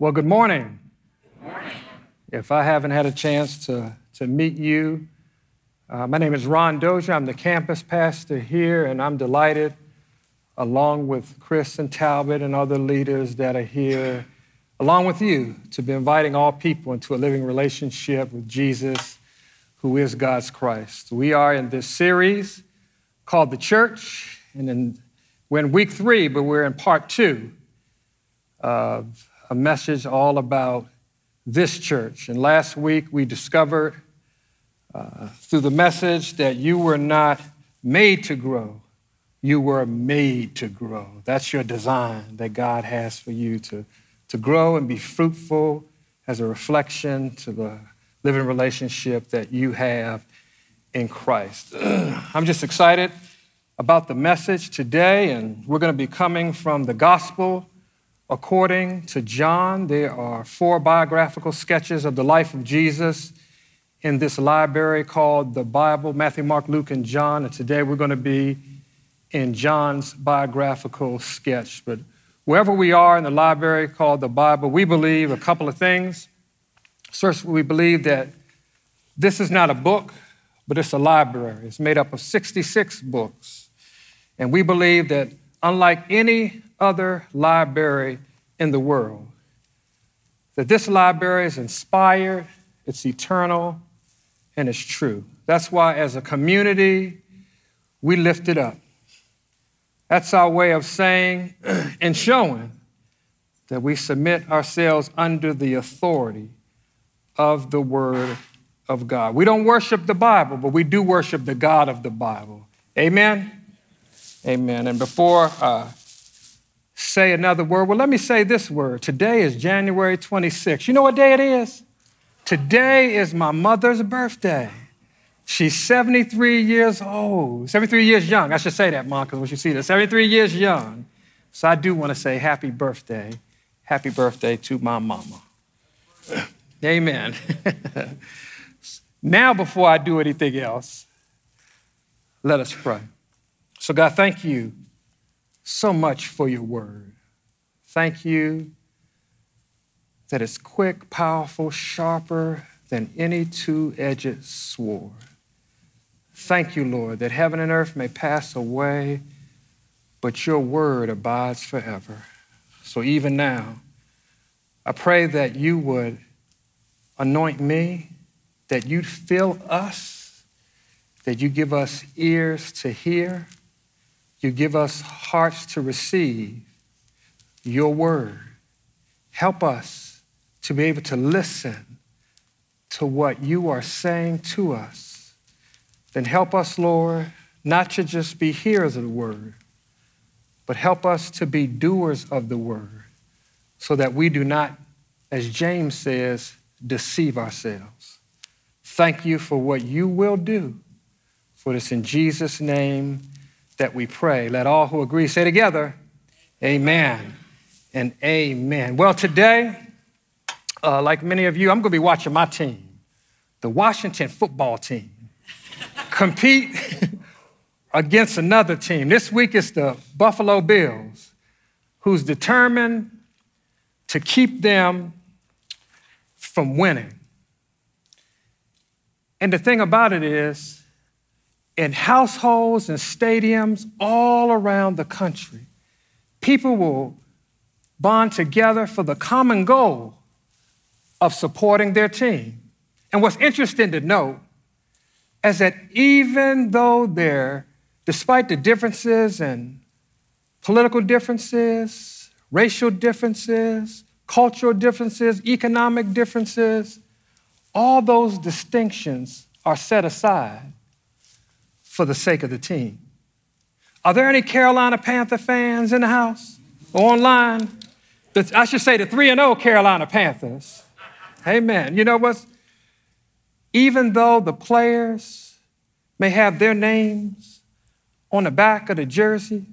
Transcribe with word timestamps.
Well, 0.00 0.12
good 0.12 0.26
morning. 0.26 0.78
Good 1.42 1.50
morning. 1.50 1.72
If 2.30 2.52
I 2.52 2.62
haven't 2.62 2.92
had 2.92 3.04
a 3.04 3.10
chance 3.10 3.66
to, 3.66 3.96
to 4.14 4.28
meet 4.28 4.56
you, 4.56 5.08
uh, 5.90 6.06
my 6.06 6.18
name 6.18 6.34
is 6.34 6.46
Ron 6.46 6.78
Dozier. 6.78 7.12
I'm 7.12 7.26
the 7.26 7.34
campus 7.34 7.82
pastor 7.82 8.38
here, 8.38 8.86
and 8.86 9.02
I'm 9.02 9.16
delighted, 9.16 9.74
along 10.56 11.08
with 11.08 11.40
Chris 11.40 11.80
and 11.80 11.90
Talbot 11.90 12.42
and 12.42 12.54
other 12.54 12.78
leaders 12.78 13.34
that 13.36 13.56
are 13.56 13.64
here, 13.64 14.24
along 14.78 15.06
with 15.06 15.20
you, 15.20 15.56
to 15.72 15.82
be 15.82 15.94
inviting 15.94 16.36
all 16.36 16.52
people 16.52 16.92
into 16.92 17.12
a 17.12 17.18
living 17.18 17.42
relationship 17.42 18.32
with 18.32 18.48
Jesus, 18.48 19.18
who 19.78 19.96
is 19.96 20.14
God's 20.14 20.48
Christ. 20.48 21.10
We 21.10 21.32
are 21.32 21.52
in 21.52 21.70
this 21.70 21.88
series 21.88 22.62
called 23.26 23.50
The 23.50 23.56
Church, 23.56 24.42
and 24.54 24.70
in, 24.70 24.98
we're 25.50 25.58
in 25.58 25.72
week 25.72 25.90
three, 25.90 26.28
but 26.28 26.44
we're 26.44 26.66
in 26.66 26.74
part 26.74 27.08
two 27.08 27.50
of 28.60 29.27
a 29.50 29.54
message 29.54 30.04
all 30.06 30.38
about 30.38 30.86
this 31.46 31.78
church. 31.78 32.28
And 32.28 32.40
last 32.40 32.76
week 32.76 33.06
we 33.10 33.24
discovered 33.24 33.94
uh, 34.94 35.28
through 35.28 35.60
the 35.60 35.70
message 35.70 36.34
that 36.34 36.56
you 36.56 36.78
were 36.78 36.98
not 36.98 37.40
made 37.82 38.24
to 38.24 38.36
grow, 38.36 38.82
you 39.40 39.60
were 39.60 39.86
made 39.86 40.56
to 40.56 40.68
grow. 40.68 41.22
That's 41.24 41.52
your 41.52 41.62
design 41.62 42.36
that 42.36 42.52
God 42.52 42.84
has 42.84 43.18
for 43.18 43.30
you 43.30 43.58
to, 43.60 43.84
to 44.28 44.38
grow 44.38 44.76
and 44.76 44.88
be 44.88 44.98
fruitful 44.98 45.84
as 46.26 46.40
a 46.40 46.46
reflection 46.46 47.34
to 47.36 47.52
the 47.52 47.78
living 48.24 48.44
relationship 48.44 49.28
that 49.28 49.52
you 49.52 49.72
have 49.72 50.26
in 50.92 51.08
Christ. 51.08 51.74
I'm 51.80 52.44
just 52.44 52.62
excited 52.62 53.12
about 53.78 54.08
the 54.08 54.14
message 54.14 54.70
today, 54.70 55.30
and 55.30 55.64
we're 55.66 55.78
going 55.78 55.92
to 55.92 55.96
be 55.96 56.08
coming 56.08 56.52
from 56.52 56.84
the 56.84 56.94
gospel 56.94 57.66
according 58.30 59.02
to 59.06 59.22
John. 59.22 59.86
There 59.86 60.12
are 60.12 60.44
four 60.44 60.78
biographical 60.78 61.52
sketches 61.52 62.04
of 62.04 62.14
the 62.14 62.24
life 62.24 62.54
of 62.54 62.62
Jesus 62.62 63.32
in 64.02 64.18
this 64.18 64.38
library 64.38 65.04
called 65.04 65.54
the 65.54 65.64
Bible 65.64 66.12
Matthew, 66.12 66.44
Mark, 66.44 66.68
Luke, 66.68 66.90
and 66.90 67.04
John. 67.04 67.44
And 67.44 67.52
today 67.52 67.82
we're 67.82 67.96
going 67.96 68.10
to 68.10 68.16
be 68.16 68.58
in 69.30 69.54
John's 69.54 70.14
biographical 70.14 71.18
sketch. 71.18 71.82
But 71.84 72.00
wherever 72.44 72.72
we 72.72 72.92
are 72.92 73.16
in 73.16 73.24
the 73.24 73.30
library 73.30 73.88
called 73.88 74.20
the 74.20 74.28
Bible, 74.28 74.70
we 74.70 74.84
believe 74.84 75.30
a 75.30 75.36
couple 75.36 75.68
of 75.68 75.76
things. 75.76 76.28
First, 77.10 77.44
we 77.44 77.62
believe 77.62 78.04
that 78.04 78.28
this 79.16 79.40
is 79.40 79.50
not 79.50 79.70
a 79.70 79.74
book, 79.74 80.12
but 80.68 80.78
it's 80.78 80.92
a 80.92 80.98
library. 80.98 81.66
It's 81.66 81.80
made 81.80 81.98
up 81.98 82.12
of 82.12 82.20
66 82.20 83.00
books. 83.02 83.70
And 84.38 84.52
we 84.52 84.62
believe 84.62 85.08
that 85.08 85.32
unlike 85.62 86.04
any 86.10 86.62
other 86.80 87.26
library 87.32 88.18
in 88.58 88.70
the 88.70 88.80
world, 88.80 89.26
that 90.54 90.68
this 90.68 90.88
library 90.88 91.46
is 91.46 91.58
inspired, 91.58 92.46
it's 92.86 93.04
eternal, 93.06 93.80
and 94.56 94.68
it's 94.68 94.78
true. 94.78 95.24
That's 95.46 95.70
why, 95.70 95.94
as 95.94 96.16
a 96.16 96.20
community, 96.20 97.18
we 98.02 98.16
lift 98.16 98.48
it 98.48 98.58
up. 98.58 98.76
That's 100.08 100.32
our 100.34 100.50
way 100.50 100.72
of 100.72 100.84
saying 100.84 101.54
and 102.00 102.16
showing 102.16 102.72
that 103.68 103.82
we 103.82 103.94
submit 103.94 104.50
ourselves 104.50 105.10
under 105.16 105.52
the 105.52 105.74
authority 105.74 106.48
of 107.36 107.70
the 107.70 107.80
Word 107.80 108.36
of 108.88 109.06
God. 109.06 109.34
We 109.34 109.44
don't 109.44 109.64
worship 109.64 110.06
the 110.06 110.14
Bible, 110.14 110.56
but 110.56 110.72
we 110.72 110.82
do 110.82 111.02
worship 111.02 111.44
the 111.44 111.54
God 111.54 111.88
of 111.88 112.02
the 112.02 112.10
Bible. 112.10 112.66
Amen? 112.96 113.52
Amen. 114.46 114.86
And 114.86 114.98
before 114.98 115.50
uh, 115.60 115.90
say 116.98 117.32
another 117.32 117.62
word, 117.62 117.84
well, 117.84 117.96
let 117.96 118.08
me 118.08 118.18
say 118.18 118.42
this 118.42 118.68
word. 118.68 119.02
Today 119.02 119.42
is 119.42 119.54
January 119.54 120.18
26th. 120.18 120.88
You 120.88 120.94
know 120.94 121.02
what 121.02 121.14
day 121.14 121.32
it 121.32 121.40
is? 121.40 121.82
Today 122.44 123.14
is 123.14 123.32
my 123.32 123.52
mother's 123.52 124.02
birthday. 124.02 124.68
She's 125.44 125.76
73 125.76 126.60
years 126.60 127.00
old, 127.00 127.70
73 127.70 128.04
years 128.04 128.28
young. 128.28 128.52
I 128.52 128.56
should 128.56 128.72
say 128.72 128.90
that, 128.90 129.06
Mom, 129.06 129.26
because 129.26 129.38
when 129.38 129.48
you 129.48 129.56
see 129.56 129.72
this, 129.72 129.86
73 129.86 130.26
years 130.26 130.56
young. 130.56 131.06
So 131.52 131.68
I 131.68 131.76
do 131.76 131.94
want 131.94 132.10
to 132.10 132.14
say 132.14 132.36
happy 132.36 132.70
birthday. 132.70 133.32
Happy 133.84 134.10
birthday 134.10 134.56
to 134.56 134.78
my 134.78 134.98
mama. 134.98 135.40
Amen. 136.84 137.34
now, 139.22 139.54
before 139.54 139.88
I 139.88 139.98
do 139.98 140.20
anything 140.20 140.56
else, 140.58 141.06
let 142.42 142.60
us 142.60 142.72
pray. 142.72 143.00
So, 143.78 143.94
God, 143.94 144.14
thank 144.14 144.44
you 144.44 144.72
so 145.68 145.92
much 145.92 146.28
for 146.28 146.48
your 146.48 146.62
word. 146.62 147.12
Thank 147.88 148.24
you 148.24 148.72
that 150.30 150.40
it's 150.40 150.56
quick, 150.56 151.10
powerful, 151.10 151.70
sharper 151.70 152.66
than 152.88 153.12
any 153.18 153.44
two 153.44 153.94
edged 153.98 154.44
sword. 154.44 155.12
Thank 156.34 156.74
you, 156.74 156.84
Lord, 156.84 157.18
that 157.18 157.32
heaven 157.32 157.60
and 157.60 157.70
earth 157.70 157.96
may 157.96 158.08
pass 158.08 158.56
away, 158.56 159.20
but 160.22 160.46
your 160.46 160.60
word 160.60 161.10
abides 161.10 161.62
forever. 161.62 162.22
So 162.82 163.02
even 163.02 163.36
now, 163.36 163.80
I 164.86 164.92
pray 164.92 165.26
that 165.26 165.54
you 165.56 165.76
would 165.78 166.18
anoint 167.18 167.60
me, 167.60 168.10
that 168.68 168.86
you'd 168.86 169.06
fill 169.06 169.58
us, 169.68 170.44
that 171.24 171.42
you 171.42 171.50
give 171.50 171.74
us 171.74 172.04
ears 172.16 172.72
to 172.72 172.90
hear, 172.90 173.48
you 174.40 174.50
give 174.50 174.76
us 174.76 175.00
hearts 175.00 175.66
to 175.66 175.80
receive 175.80 176.60
your 177.64 177.92
word. 177.92 178.38
Help 179.30 179.62
us 179.62 180.22
to 180.62 180.74
be 180.74 180.84
able 180.84 181.02
to 181.02 181.16
listen 181.16 181.98
to 182.90 183.06
what 183.06 183.42
you 183.42 183.68
are 183.68 183.82
saying 183.82 184.38
to 184.40 184.72
us, 184.72 185.34
then 186.12 186.24
help 186.24 186.54
us, 186.54 186.78
Lord, 186.78 187.32
not 187.64 187.90
to 187.92 188.04
just 188.04 188.38
be 188.38 188.50
hearers 188.50 188.96
of 188.96 189.02
the 189.02 189.08
word, 189.08 189.54
but 190.66 190.76
help 190.76 191.04
us 191.04 191.30
to 191.32 191.46
be 191.46 191.66
doers 191.66 192.24
of 192.30 192.48
the 192.48 192.58
word 192.58 193.04
so 193.78 193.94
that 193.96 194.14
we 194.14 194.28
do 194.28 194.42
not, 194.42 194.78
as 195.30 195.50
James 195.50 195.94
says, 195.94 196.54
deceive 196.84 197.36
ourselves. 197.36 198.18
Thank 198.82 199.24
you 199.24 199.38
for 199.38 199.58
what 199.58 199.82
you 199.84 200.08
will 200.08 200.36
do. 200.36 200.78
For 201.54 201.72
this 201.72 201.92
in 201.92 202.02
Jesus' 202.02 202.60
name 202.60 203.20
that 203.78 203.94
we 203.94 204.06
pray. 204.06 204.48
Let 204.48 204.66
all 204.66 204.86
who 204.86 205.02
agree 205.02 205.26
say 205.26 205.44
together, 205.44 205.94
Amen 206.62 207.36
and 207.94 208.12
amen. 208.22 208.96
Well, 208.96 209.14
today, 209.14 209.78
uh, 210.82 211.00
like 211.02 211.22
many 211.22 211.46
of 211.46 211.56
you, 211.56 211.70
I'm 211.70 211.78
going 211.78 211.84
to 211.84 211.90
be 211.90 211.98
watching 211.98 212.32
my 212.32 212.46
team, 212.46 213.00
the 213.60 213.68
Washington 213.68 214.28
football 214.28 214.76
team, 214.76 215.10
compete 216.10 216.76
against 217.94 218.38
another 218.38 218.76
team. 218.76 219.08
This 219.08 219.32
week 219.32 219.54
it's 219.54 219.70
the 219.70 219.96
Buffalo 220.16 220.60
Bills, 220.60 221.32
who's 222.00 222.24
determined 222.24 223.10
to 224.08 224.20
keep 224.20 224.60
them 224.60 225.12
from 226.36 226.76
winning. 226.76 227.14
And 229.40 229.52
the 229.52 229.58
thing 229.58 229.80
about 229.80 230.12
it 230.12 230.24
is, 230.24 230.77
in 231.78 231.92
households 231.92 232.88
and 232.88 232.98
stadiums 232.98 233.86
all 234.00 234.50
around 234.50 234.96
the 234.96 235.04
country, 235.04 235.60
people 236.40 236.76
will 236.76 237.16
bond 238.00 238.32
together 238.32 238.84
for 238.84 239.04
the 239.04 239.14
common 239.14 239.64
goal 239.64 240.18
of 241.20 241.32
supporting 241.32 241.92
their 241.92 242.08
team. 242.08 242.60
And 243.12 243.22
what's 243.22 243.36
interesting 243.36 243.92
to 243.92 244.00
note 244.00 244.40
is 245.44 245.60
that 245.60 245.76
even 245.92 246.72
though 246.72 247.06
they're, 247.06 247.64
despite 248.04 248.48
the 248.48 248.56
differences 248.56 249.40
and 249.40 249.80
political 250.62 251.00
differences, 251.00 252.28
racial 252.50 252.90
differences, 252.90 254.02
cultural 254.26 254.72
differences, 254.72 255.46
economic 255.46 256.12
differences, 256.12 256.98
all 257.72 258.02
those 258.02 258.36
distinctions 258.36 259.46
are 259.64 259.76
set 259.76 260.04
aside 260.04 260.72
for 261.98 262.04
the 262.04 262.14
sake 262.14 262.44
of 262.44 262.50
the 262.50 262.58
team. 262.58 262.96
Are 264.04 264.14
there 264.14 264.28
any 264.28 264.40
Carolina 264.40 264.96
Panther 264.96 265.36
fans 265.36 265.92
in 265.92 266.02
the 266.02 266.06
house 266.06 266.60
or 266.92 267.14
online? 267.14 267.68
I 268.54 268.66
should 268.66 268.82
say 268.82 268.98
the 268.98 269.04
3 269.04 269.34
0 269.34 269.56
Carolina 269.56 270.06
Panthers. 270.06 270.84
Amen. 271.44 271.96
You 271.96 272.04
know 272.04 272.16
what? 272.16 272.46
Even 273.72 274.12
though 274.12 274.38
the 274.38 274.52
players 274.52 275.56
may 276.20 276.30
have 276.30 276.60
their 276.60 276.72
names 276.72 277.62
on 278.30 278.44
the 278.44 278.52
back 278.52 278.90
of 278.90 278.96
the 278.96 279.04
jersey, 279.04 279.66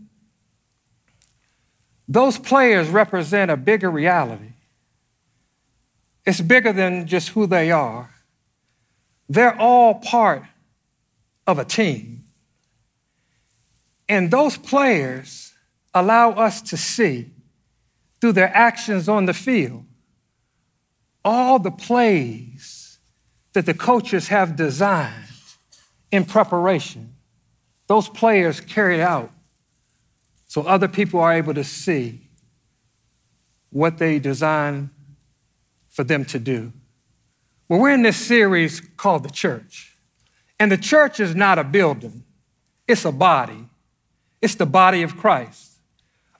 those 2.08 2.40
players 2.40 2.88
represent 2.88 3.52
a 3.52 3.56
bigger 3.56 3.92
reality. 3.92 4.54
It's 6.26 6.42
bigger 6.42 6.74
than 6.74 7.06
just 7.06 7.30
who 7.30 7.46
they 7.46 7.70
are. 7.70 8.10
They're 9.30 9.56
all 9.62 10.00
part 10.00 10.42
of 11.48 11.60
a 11.60 11.66
team. 11.66 12.24
And 14.08 14.32
those 14.32 14.58
players 14.58 15.54
allow 15.94 16.32
us 16.32 16.62
to 16.62 16.78
see 16.78 17.32
through 18.22 18.34
their 18.34 18.56
actions 18.56 19.10
on 19.10 19.26
the 19.26 19.34
field 19.34 19.86
all 21.24 21.58
the 21.58 21.72
plays 21.72 23.00
that 23.54 23.66
the 23.66 23.74
coaches 23.74 24.28
have 24.28 24.56
designed 24.56 25.14
in 26.12 26.24
preparation, 26.24 27.16
those 27.88 28.08
players 28.08 28.62
carried 28.62 29.02
out 29.02 29.32
so 30.48 30.62
other 30.62 30.88
people 30.88 31.20
are 31.20 31.34
able 31.34 31.54
to 31.54 31.64
see 31.64 32.30
what 33.72 33.98
they 33.98 34.20
designed 34.20 34.90
for 35.90 36.04
them 36.04 36.24
to 36.26 36.40
do. 36.40 36.72
Well, 37.68 37.80
we're 37.80 37.94
in 37.94 38.04
this 38.04 38.18
series 38.18 38.80
called 38.80 39.24
the 39.24 39.30
church. 39.30 39.95
And 40.60 40.72
the 40.72 40.78
church 40.78 41.20
is 41.20 41.36
not 41.36 41.60
a 41.60 41.64
building, 41.64 42.24
it's 42.88 43.06
a 43.06 43.12
body. 43.12 43.70
It's 44.42 44.56
the 44.56 44.66
body 44.68 45.02
of 45.02 45.18
Christ, 45.18 45.72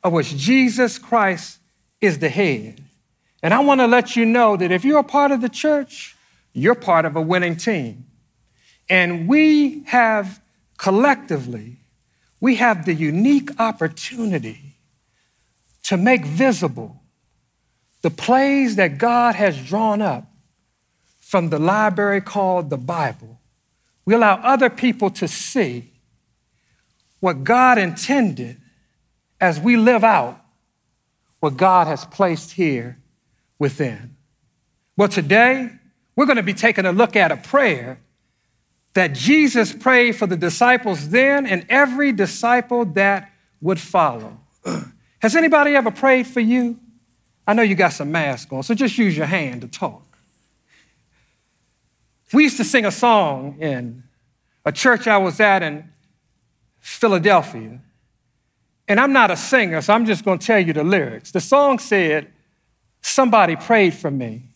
of 0.04 0.14
which 0.14 0.36
Jesus 0.38 1.00
Christ 1.00 1.58
is 2.00 2.20
the 2.20 2.30
head. 2.30 2.84
And 3.42 3.52
I 3.52 3.62
want 3.62 3.82
to 3.82 3.88
let 3.88 4.16
you 4.16 4.26
know 4.26 4.56
that 4.58 4.72
if 4.72 4.86
you're 4.86 5.00
a 5.00 5.04
part 5.04 5.32
of 5.32 5.42
the 5.42 5.50
church, 5.50 6.16
you're 6.54 6.76
part 6.76 7.06
of 7.06 7.16
a 7.16 7.22
winning 7.22 7.56
team. 7.56 8.06
And 8.90 9.28
we 9.28 9.84
have 9.86 10.40
collectively, 10.78 11.78
we 12.40 12.56
have 12.58 12.86
the 12.86 12.94
unique 12.94 13.50
opportunity 13.60 14.76
to 15.84 15.98
make 15.98 16.26
visible 16.26 17.02
the 18.04 18.12
plays 18.12 18.76
that 18.76 19.00
God 19.00 19.34
has 19.34 19.60
drawn 19.60 20.00
up 20.00 20.32
from 21.22 21.50
the 21.50 21.58
library 21.58 22.22
called 22.22 22.70
the 22.70 22.78
Bible. 22.78 23.40
We 24.06 24.14
allow 24.14 24.36
other 24.36 24.70
people 24.70 25.10
to 25.12 25.28
see 25.28 25.92
what 27.20 27.44
God 27.44 27.78
intended 27.78 28.62
as 29.42 29.60
we 29.60 29.78
live 29.78 30.04
out 30.04 30.40
what 31.40 31.58
God 31.58 31.88
has 31.88 32.06
placed 32.06 32.52
here 32.52 32.98
within. 33.60 34.16
Well, 34.98 35.10
today 35.10 35.70
we're 36.16 36.26
going 36.26 36.38
to 36.38 36.44
be 36.44 36.54
taking 36.54 36.86
a 36.86 36.92
look 36.92 37.16
at 37.16 37.32
a 37.32 37.38
prayer 37.38 38.00
that 38.94 39.14
Jesus 39.14 39.74
prayed 39.74 40.16
for 40.16 40.26
the 40.26 40.38
disciples 40.38 41.10
then 41.10 41.46
and 41.46 41.66
every 41.70 42.12
disciple 42.12 42.86
that 42.86 43.32
would 43.62 43.80
follow. 43.80 44.40
Has 45.20 45.36
anybody 45.36 45.76
ever 45.76 45.92
prayed 45.92 46.28
for 46.28 46.40
you? 46.40 46.80
I 47.46 47.54
know 47.54 47.62
you 47.62 47.76
got 47.76 47.94
some 47.94 48.12
mask 48.12 48.52
on, 48.54 48.64
so 48.64 48.74
just 48.74 48.98
use 48.98 49.16
your 49.16 49.26
hand 49.26 49.62
to 49.62 49.68
talk. 49.68 50.05
We 52.36 52.44
used 52.44 52.58
to 52.58 52.66
sing 52.66 52.86
a 52.86 52.92
song 52.92 53.56
in 53.62 54.04
a 54.66 54.72
church 54.74 55.08
I 55.08 55.18
was 55.20 55.40
at 55.40 55.64
in 55.64 55.90
Philadelphia. 56.82 57.80
And 58.90 59.00
I'm 59.00 59.14
not 59.14 59.32
a 59.32 59.38
singer, 59.38 59.80
so 59.80 59.94
I'm 59.94 60.06
just 60.06 60.26
going 60.26 60.40
to 60.40 60.46
tell 60.46 60.60
you 60.60 60.74
the 60.74 60.84
lyrics. 60.84 61.32
The 61.32 61.40
song 61.40 61.80
said, 61.80 62.34
Somebody 63.02 63.56
prayed 63.56 63.94
for 63.94 64.12
me. 64.12 64.50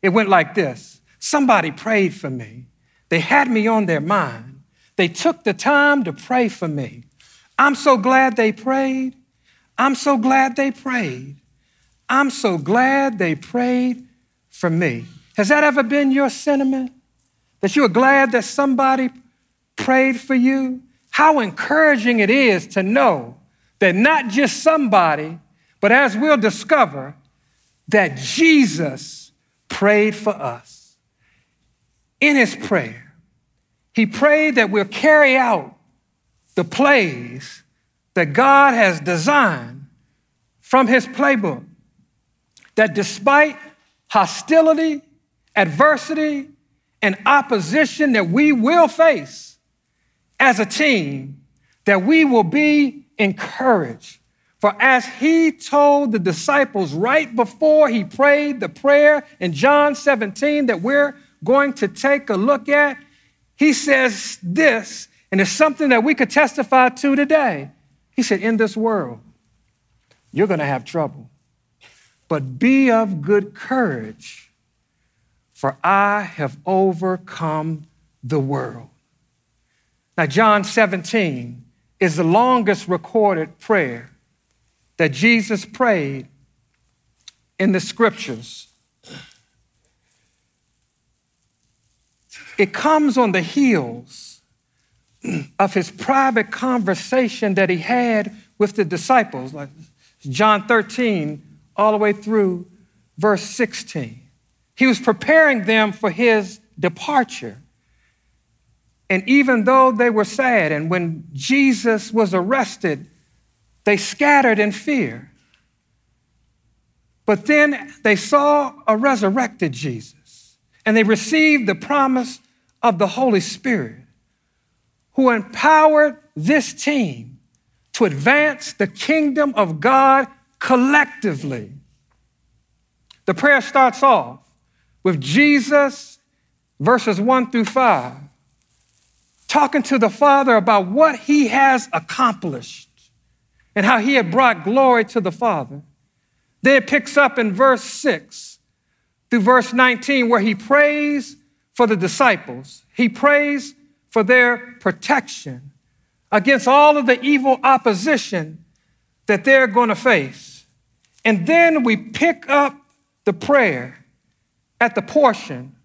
It 0.00 0.10
went 0.10 0.28
like 0.28 0.54
this 0.54 1.00
Somebody 1.18 1.72
prayed 1.72 2.14
for 2.14 2.30
me. 2.30 2.66
They 3.08 3.18
had 3.18 3.50
me 3.50 3.66
on 3.66 3.86
their 3.86 4.00
mind. 4.00 4.62
They 4.94 5.08
took 5.08 5.42
the 5.42 5.54
time 5.54 6.04
to 6.04 6.12
pray 6.12 6.48
for 6.48 6.68
me. 6.68 7.02
I'm 7.58 7.74
so 7.74 7.96
glad 7.96 8.36
they 8.36 8.52
prayed. 8.52 9.16
I'm 9.76 9.96
so 9.96 10.18
glad 10.18 10.54
they 10.54 10.70
prayed. 10.70 11.40
I'm 12.08 12.30
so 12.30 12.58
glad 12.58 13.18
they 13.18 13.34
prayed 13.34 14.06
for 14.50 14.70
me. 14.70 15.06
Has 15.36 15.48
that 15.48 15.64
ever 15.64 15.82
been 15.82 16.12
your 16.12 16.30
sentiment? 16.30 16.92
That 17.64 17.76
you 17.76 17.84
are 17.86 17.88
glad 17.88 18.32
that 18.32 18.44
somebody 18.44 19.08
prayed 19.74 20.20
for 20.20 20.34
you? 20.34 20.82
How 21.08 21.40
encouraging 21.40 22.20
it 22.20 22.28
is 22.28 22.66
to 22.66 22.82
know 22.82 23.38
that 23.78 23.94
not 23.94 24.28
just 24.28 24.62
somebody, 24.62 25.38
but 25.80 25.90
as 25.90 26.14
we'll 26.14 26.36
discover, 26.36 27.16
that 27.88 28.18
Jesus 28.18 29.32
prayed 29.68 30.14
for 30.14 30.34
us. 30.34 30.98
In 32.20 32.36
his 32.36 32.54
prayer, 32.54 33.14
he 33.94 34.04
prayed 34.04 34.56
that 34.56 34.68
we'll 34.68 34.84
carry 34.84 35.34
out 35.34 35.74
the 36.56 36.64
plays 36.64 37.62
that 38.12 38.34
God 38.34 38.74
has 38.74 39.00
designed 39.00 39.86
from 40.60 40.86
his 40.86 41.06
playbook. 41.06 41.64
That 42.74 42.94
despite 42.94 43.56
hostility, 44.08 45.00
adversity, 45.56 46.50
and 47.04 47.18
opposition 47.26 48.12
that 48.12 48.30
we 48.30 48.50
will 48.50 48.88
face 48.88 49.58
as 50.40 50.58
a 50.58 50.64
team, 50.64 51.38
that 51.84 52.02
we 52.02 52.24
will 52.24 52.42
be 52.42 53.04
encouraged. 53.18 54.20
For 54.58 54.74
as 54.80 55.04
he 55.04 55.52
told 55.52 56.12
the 56.12 56.18
disciples 56.18 56.94
right 56.94 57.36
before 57.36 57.90
he 57.90 58.04
prayed 58.04 58.60
the 58.60 58.70
prayer 58.70 59.26
in 59.38 59.52
John 59.52 59.94
17 59.94 60.64
that 60.66 60.80
we're 60.80 61.14
going 61.44 61.74
to 61.74 61.88
take 61.88 62.30
a 62.30 62.36
look 62.36 62.70
at, 62.70 62.96
he 63.54 63.74
says 63.74 64.38
this, 64.42 65.08
and 65.30 65.42
it's 65.42 65.50
something 65.50 65.90
that 65.90 66.04
we 66.04 66.14
could 66.14 66.30
testify 66.30 66.88
to 66.88 67.14
today. 67.14 67.70
He 68.16 68.22
said, 68.22 68.40
In 68.40 68.56
this 68.56 68.78
world, 68.78 69.20
you're 70.32 70.46
going 70.46 70.60
to 70.60 70.64
have 70.64 70.86
trouble, 70.86 71.28
but 72.28 72.58
be 72.58 72.90
of 72.90 73.20
good 73.20 73.54
courage, 73.54 74.53
for 75.64 75.78
I 75.82 76.20
have 76.20 76.58
overcome 76.66 77.86
the 78.22 78.38
world. 78.38 78.90
Now, 80.18 80.26
John 80.26 80.62
17 80.62 81.64
is 81.98 82.16
the 82.16 82.22
longest 82.22 82.86
recorded 82.86 83.58
prayer 83.60 84.10
that 84.98 85.12
Jesus 85.12 85.64
prayed 85.64 86.28
in 87.58 87.72
the 87.72 87.80
scriptures. 87.80 88.68
It 92.58 92.74
comes 92.74 93.16
on 93.16 93.32
the 93.32 93.40
heels 93.40 94.42
of 95.58 95.72
his 95.72 95.90
private 95.90 96.50
conversation 96.50 97.54
that 97.54 97.70
he 97.70 97.78
had 97.78 98.36
with 98.58 98.76
the 98.76 98.84
disciples, 98.84 99.54
like 99.54 99.70
John 100.28 100.66
13, 100.66 101.42
all 101.74 101.92
the 101.92 101.96
way 101.96 102.12
through 102.12 102.66
verse 103.16 103.44
16. 103.44 104.23
He 104.74 104.86
was 104.86 104.98
preparing 104.98 105.64
them 105.64 105.92
for 105.92 106.10
his 106.10 106.60
departure. 106.78 107.62
And 109.08 109.28
even 109.28 109.64
though 109.64 109.92
they 109.92 110.10
were 110.10 110.24
sad, 110.24 110.72
and 110.72 110.90
when 110.90 111.28
Jesus 111.32 112.12
was 112.12 112.34
arrested, 112.34 113.08
they 113.84 113.96
scattered 113.96 114.58
in 114.58 114.72
fear. 114.72 115.30
But 117.26 117.46
then 117.46 117.94
they 118.02 118.16
saw 118.16 118.74
a 118.86 118.96
resurrected 118.96 119.72
Jesus, 119.72 120.58
and 120.84 120.96
they 120.96 121.04
received 121.04 121.68
the 121.68 121.74
promise 121.74 122.40
of 122.82 122.98
the 122.98 123.06
Holy 123.06 123.40
Spirit, 123.40 124.02
who 125.12 125.30
empowered 125.30 126.18
this 126.34 126.74
team 126.74 127.38
to 127.92 128.04
advance 128.04 128.72
the 128.72 128.86
kingdom 128.86 129.54
of 129.54 129.80
God 129.80 130.26
collectively. 130.58 131.70
The 133.26 133.34
prayer 133.34 133.60
starts 133.60 134.02
off 134.02 134.43
with 135.04 135.20
Jesus, 135.20 136.18
verses 136.80 137.20
1 137.20 137.50
through 137.50 137.66
5, 137.66 138.14
talking 139.46 139.82
to 139.84 139.98
the 139.98 140.10
Father 140.10 140.56
about 140.56 140.88
what 140.88 141.16
he 141.16 141.48
has 141.48 141.88
accomplished 141.92 142.88
and 143.76 143.86
how 143.86 143.98
he 143.98 144.14
had 144.14 144.30
brought 144.30 144.64
glory 144.64 145.04
to 145.04 145.20
the 145.20 145.30
Father. 145.30 145.82
Then 146.62 146.76
it 146.82 146.86
picks 146.86 147.16
up 147.16 147.38
in 147.38 147.52
verse 147.52 147.84
6 147.84 148.58
through 149.30 149.40
verse 149.40 149.72
19, 149.72 150.28
where 150.28 150.40
he 150.40 150.54
prays 150.54 151.36
for 151.74 151.86
the 151.86 151.96
disciples. 151.96 152.84
He 152.96 153.08
prays 153.08 153.74
for 154.08 154.22
their 154.22 154.76
protection 154.80 155.72
against 156.32 156.66
all 156.66 156.96
of 156.96 157.06
the 157.06 157.20
evil 157.20 157.58
opposition 157.62 158.64
that 159.26 159.44
they're 159.44 159.66
going 159.66 159.88
to 159.88 159.94
face. 159.94 160.64
And 161.24 161.46
then 161.46 161.82
we 161.82 161.96
pick 161.96 162.48
up 162.48 162.76
the 163.24 163.32
prayer 163.32 164.03
at 164.80 164.94
the 164.94 165.02
portion 165.02 165.76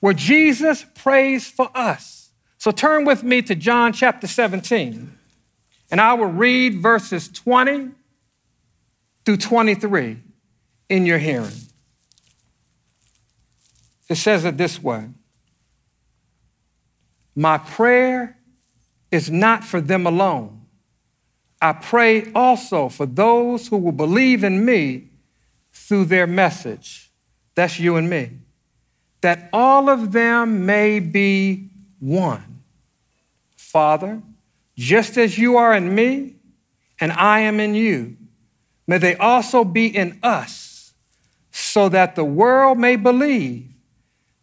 where 0.00 0.14
Jesus 0.14 0.84
prays 0.94 1.48
for 1.48 1.70
us. 1.74 2.30
So 2.58 2.70
turn 2.70 3.04
with 3.04 3.22
me 3.22 3.42
to 3.42 3.54
John 3.54 3.92
chapter 3.92 4.26
17. 4.26 5.16
And 5.90 6.00
I 6.00 6.14
will 6.14 6.26
read 6.26 6.80
verses 6.80 7.28
20 7.28 7.90
through 9.24 9.36
23 9.36 10.18
in 10.88 11.06
your 11.06 11.18
hearing. 11.18 11.52
It 14.08 14.16
says 14.16 14.44
it 14.44 14.56
this 14.56 14.82
way 14.82 15.08
My 17.34 17.58
prayer 17.58 18.38
is 19.10 19.30
not 19.30 19.64
for 19.64 19.80
them 19.80 20.06
alone. 20.06 20.62
I 21.60 21.72
pray 21.72 22.30
also 22.34 22.88
for 22.88 23.06
those 23.06 23.68
who 23.68 23.78
will 23.78 23.92
believe 23.92 24.44
in 24.44 24.64
me 24.64 25.08
through 25.72 26.04
their 26.04 26.26
message. 26.26 27.07
That's 27.58 27.80
you 27.80 27.96
and 27.96 28.08
me. 28.08 28.30
That 29.20 29.48
all 29.52 29.88
of 29.88 30.12
them 30.12 30.64
may 30.64 31.00
be 31.00 31.70
one. 31.98 32.62
Father, 33.56 34.22
just 34.76 35.18
as 35.18 35.36
you 35.36 35.56
are 35.56 35.74
in 35.74 35.92
me 35.92 36.36
and 37.00 37.10
I 37.10 37.40
am 37.40 37.58
in 37.58 37.74
you, 37.74 38.16
may 38.86 38.98
they 38.98 39.16
also 39.16 39.64
be 39.64 39.88
in 39.88 40.20
us, 40.22 40.94
so 41.50 41.88
that 41.88 42.14
the 42.14 42.24
world 42.24 42.78
may 42.78 42.94
believe 42.94 43.66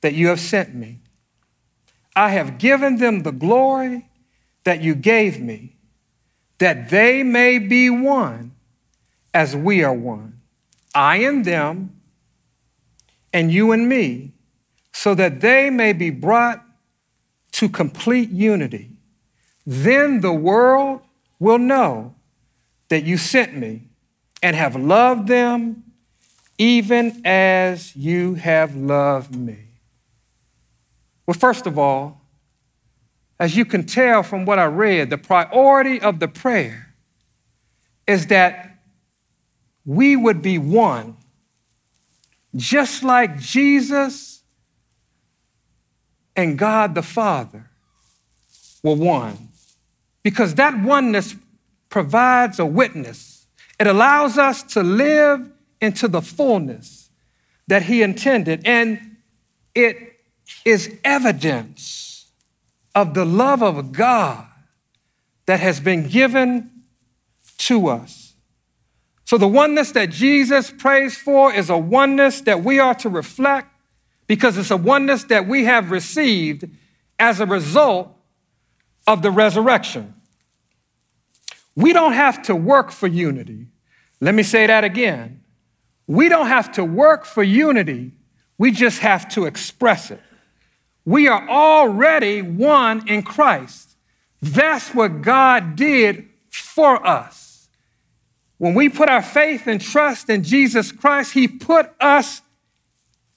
that 0.01 0.13
you 0.13 0.27
have 0.27 0.41
sent 0.41 0.75
me. 0.75 0.99
I 2.17 2.31
have 2.31 2.57
given 2.57 2.97
them 2.97 3.23
the 3.23 3.31
glory 3.31 4.09
that 4.65 4.81
you 4.81 4.93
gave 4.93 5.39
me, 5.39 5.77
that 6.57 6.89
they 6.89 7.23
may 7.23 7.59
be 7.59 7.89
one 7.89 8.51
as 9.33 9.55
we 9.55 9.85
are 9.85 9.93
one. 9.93 10.41
I 10.93 11.19
and 11.19 11.45
them, 11.45 11.95
and 13.35 13.51
you 13.51 13.73
and 13.73 13.89
me, 13.89 14.31
so 14.93 15.13
that 15.13 15.41
they 15.41 15.69
may 15.69 15.91
be 15.91 16.09
brought 16.09 16.63
to 17.51 17.67
complete 17.67 18.29
unity. 18.29 18.91
Then 19.67 20.21
the 20.21 20.31
world 20.31 21.01
will 21.37 21.57
know 21.57 22.15
that 22.87 23.03
you 23.03 23.17
sent 23.17 23.53
me 23.53 23.89
and 24.41 24.55
have 24.55 24.77
loved 24.77 25.27
them 25.27 25.83
even 26.57 27.21
as 27.25 27.93
you 27.93 28.35
have 28.35 28.73
loved 28.73 29.35
me. 29.35 29.57
Well, 31.27 31.35
first 31.35 31.67
of 31.67 31.77
all, 31.77 32.21
as 33.37 33.57
you 33.57 33.65
can 33.65 33.85
tell 33.85 34.23
from 34.23 34.45
what 34.45 34.59
I 34.59 34.65
read, 34.65 35.09
the 35.09 35.17
priority 35.17 35.99
of 35.99 36.21
the 36.21 36.29
prayer 36.29 36.95
is 38.07 38.27
that 38.27 38.79
we 39.83 40.15
would 40.15 40.41
be 40.41 40.57
one, 40.57 41.17
just 42.55 43.03
like 43.03 43.39
Jesus 43.39 44.41
and 46.35 46.57
God 46.57 46.95
the 46.95 47.01
Father 47.01 47.69
were 48.83 48.95
one. 48.95 49.49
Because 50.23 50.55
that 50.55 50.81
oneness 50.81 51.35
provides 51.89 52.59
a 52.59 52.65
witness, 52.65 53.47
it 53.79 53.87
allows 53.87 54.37
us 54.37 54.63
to 54.63 54.83
live 54.83 55.51
into 55.81 56.07
the 56.07 56.21
fullness 56.21 57.09
that 57.67 57.83
He 57.83 58.01
intended, 58.01 58.61
and 58.65 59.17
it 59.73 59.97
is 60.63 60.97
evidence 61.03 62.27
of 62.93 63.13
the 63.13 63.25
love 63.25 63.61
of 63.61 63.91
God 63.91 64.45
that 65.45 65.59
has 65.59 65.79
been 65.79 66.07
given 66.07 66.71
to 67.57 67.87
us. 67.87 68.24
So, 69.25 69.37
the 69.39 69.47
oneness 69.47 69.91
that 69.93 70.11
Jesus 70.11 70.71
prays 70.71 71.17
for 71.17 71.51
is 71.51 71.69
a 71.69 71.77
oneness 71.77 72.41
that 72.41 72.63
we 72.63 72.79
are 72.79 72.93
to 72.95 73.09
reflect 73.09 73.67
because 74.27 74.57
it's 74.57 74.71
a 74.71 74.77
oneness 74.77 75.23
that 75.25 75.47
we 75.47 75.65
have 75.65 75.91
received 75.91 76.69
as 77.17 77.39
a 77.39 77.45
result 77.45 78.15
of 79.07 79.23
the 79.23 79.31
resurrection. 79.31 80.13
We 81.75 81.91
don't 81.91 82.13
have 82.13 82.43
to 82.43 82.55
work 82.55 82.91
for 82.91 83.07
unity. 83.07 83.67
Let 84.21 84.35
me 84.35 84.43
say 84.43 84.67
that 84.67 84.83
again. 84.83 85.41
We 86.07 86.29
don't 86.29 86.47
have 86.47 86.71
to 86.73 86.85
work 86.85 87.25
for 87.25 87.43
unity, 87.43 88.11
we 88.57 88.71
just 88.71 88.99
have 88.99 89.27
to 89.29 89.45
express 89.45 90.11
it. 90.11 90.21
We 91.03 91.27
are 91.27 91.47
already 91.49 92.41
one 92.41 93.07
in 93.07 93.23
Christ. 93.23 93.97
That's 94.41 94.93
what 94.93 95.21
God 95.21 95.75
did 95.75 96.29
for 96.49 97.05
us. 97.05 97.44
When 98.57 98.73
we 98.73 98.89
put 98.89 99.09
our 99.09 99.21
faith 99.21 99.67
and 99.67 99.81
trust 99.81 100.29
in 100.29 100.43
Jesus 100.43 100.91
Christ, 100.91 101.33
He 101.33 101.47
put 101.47 101.91
us 101.99 102.41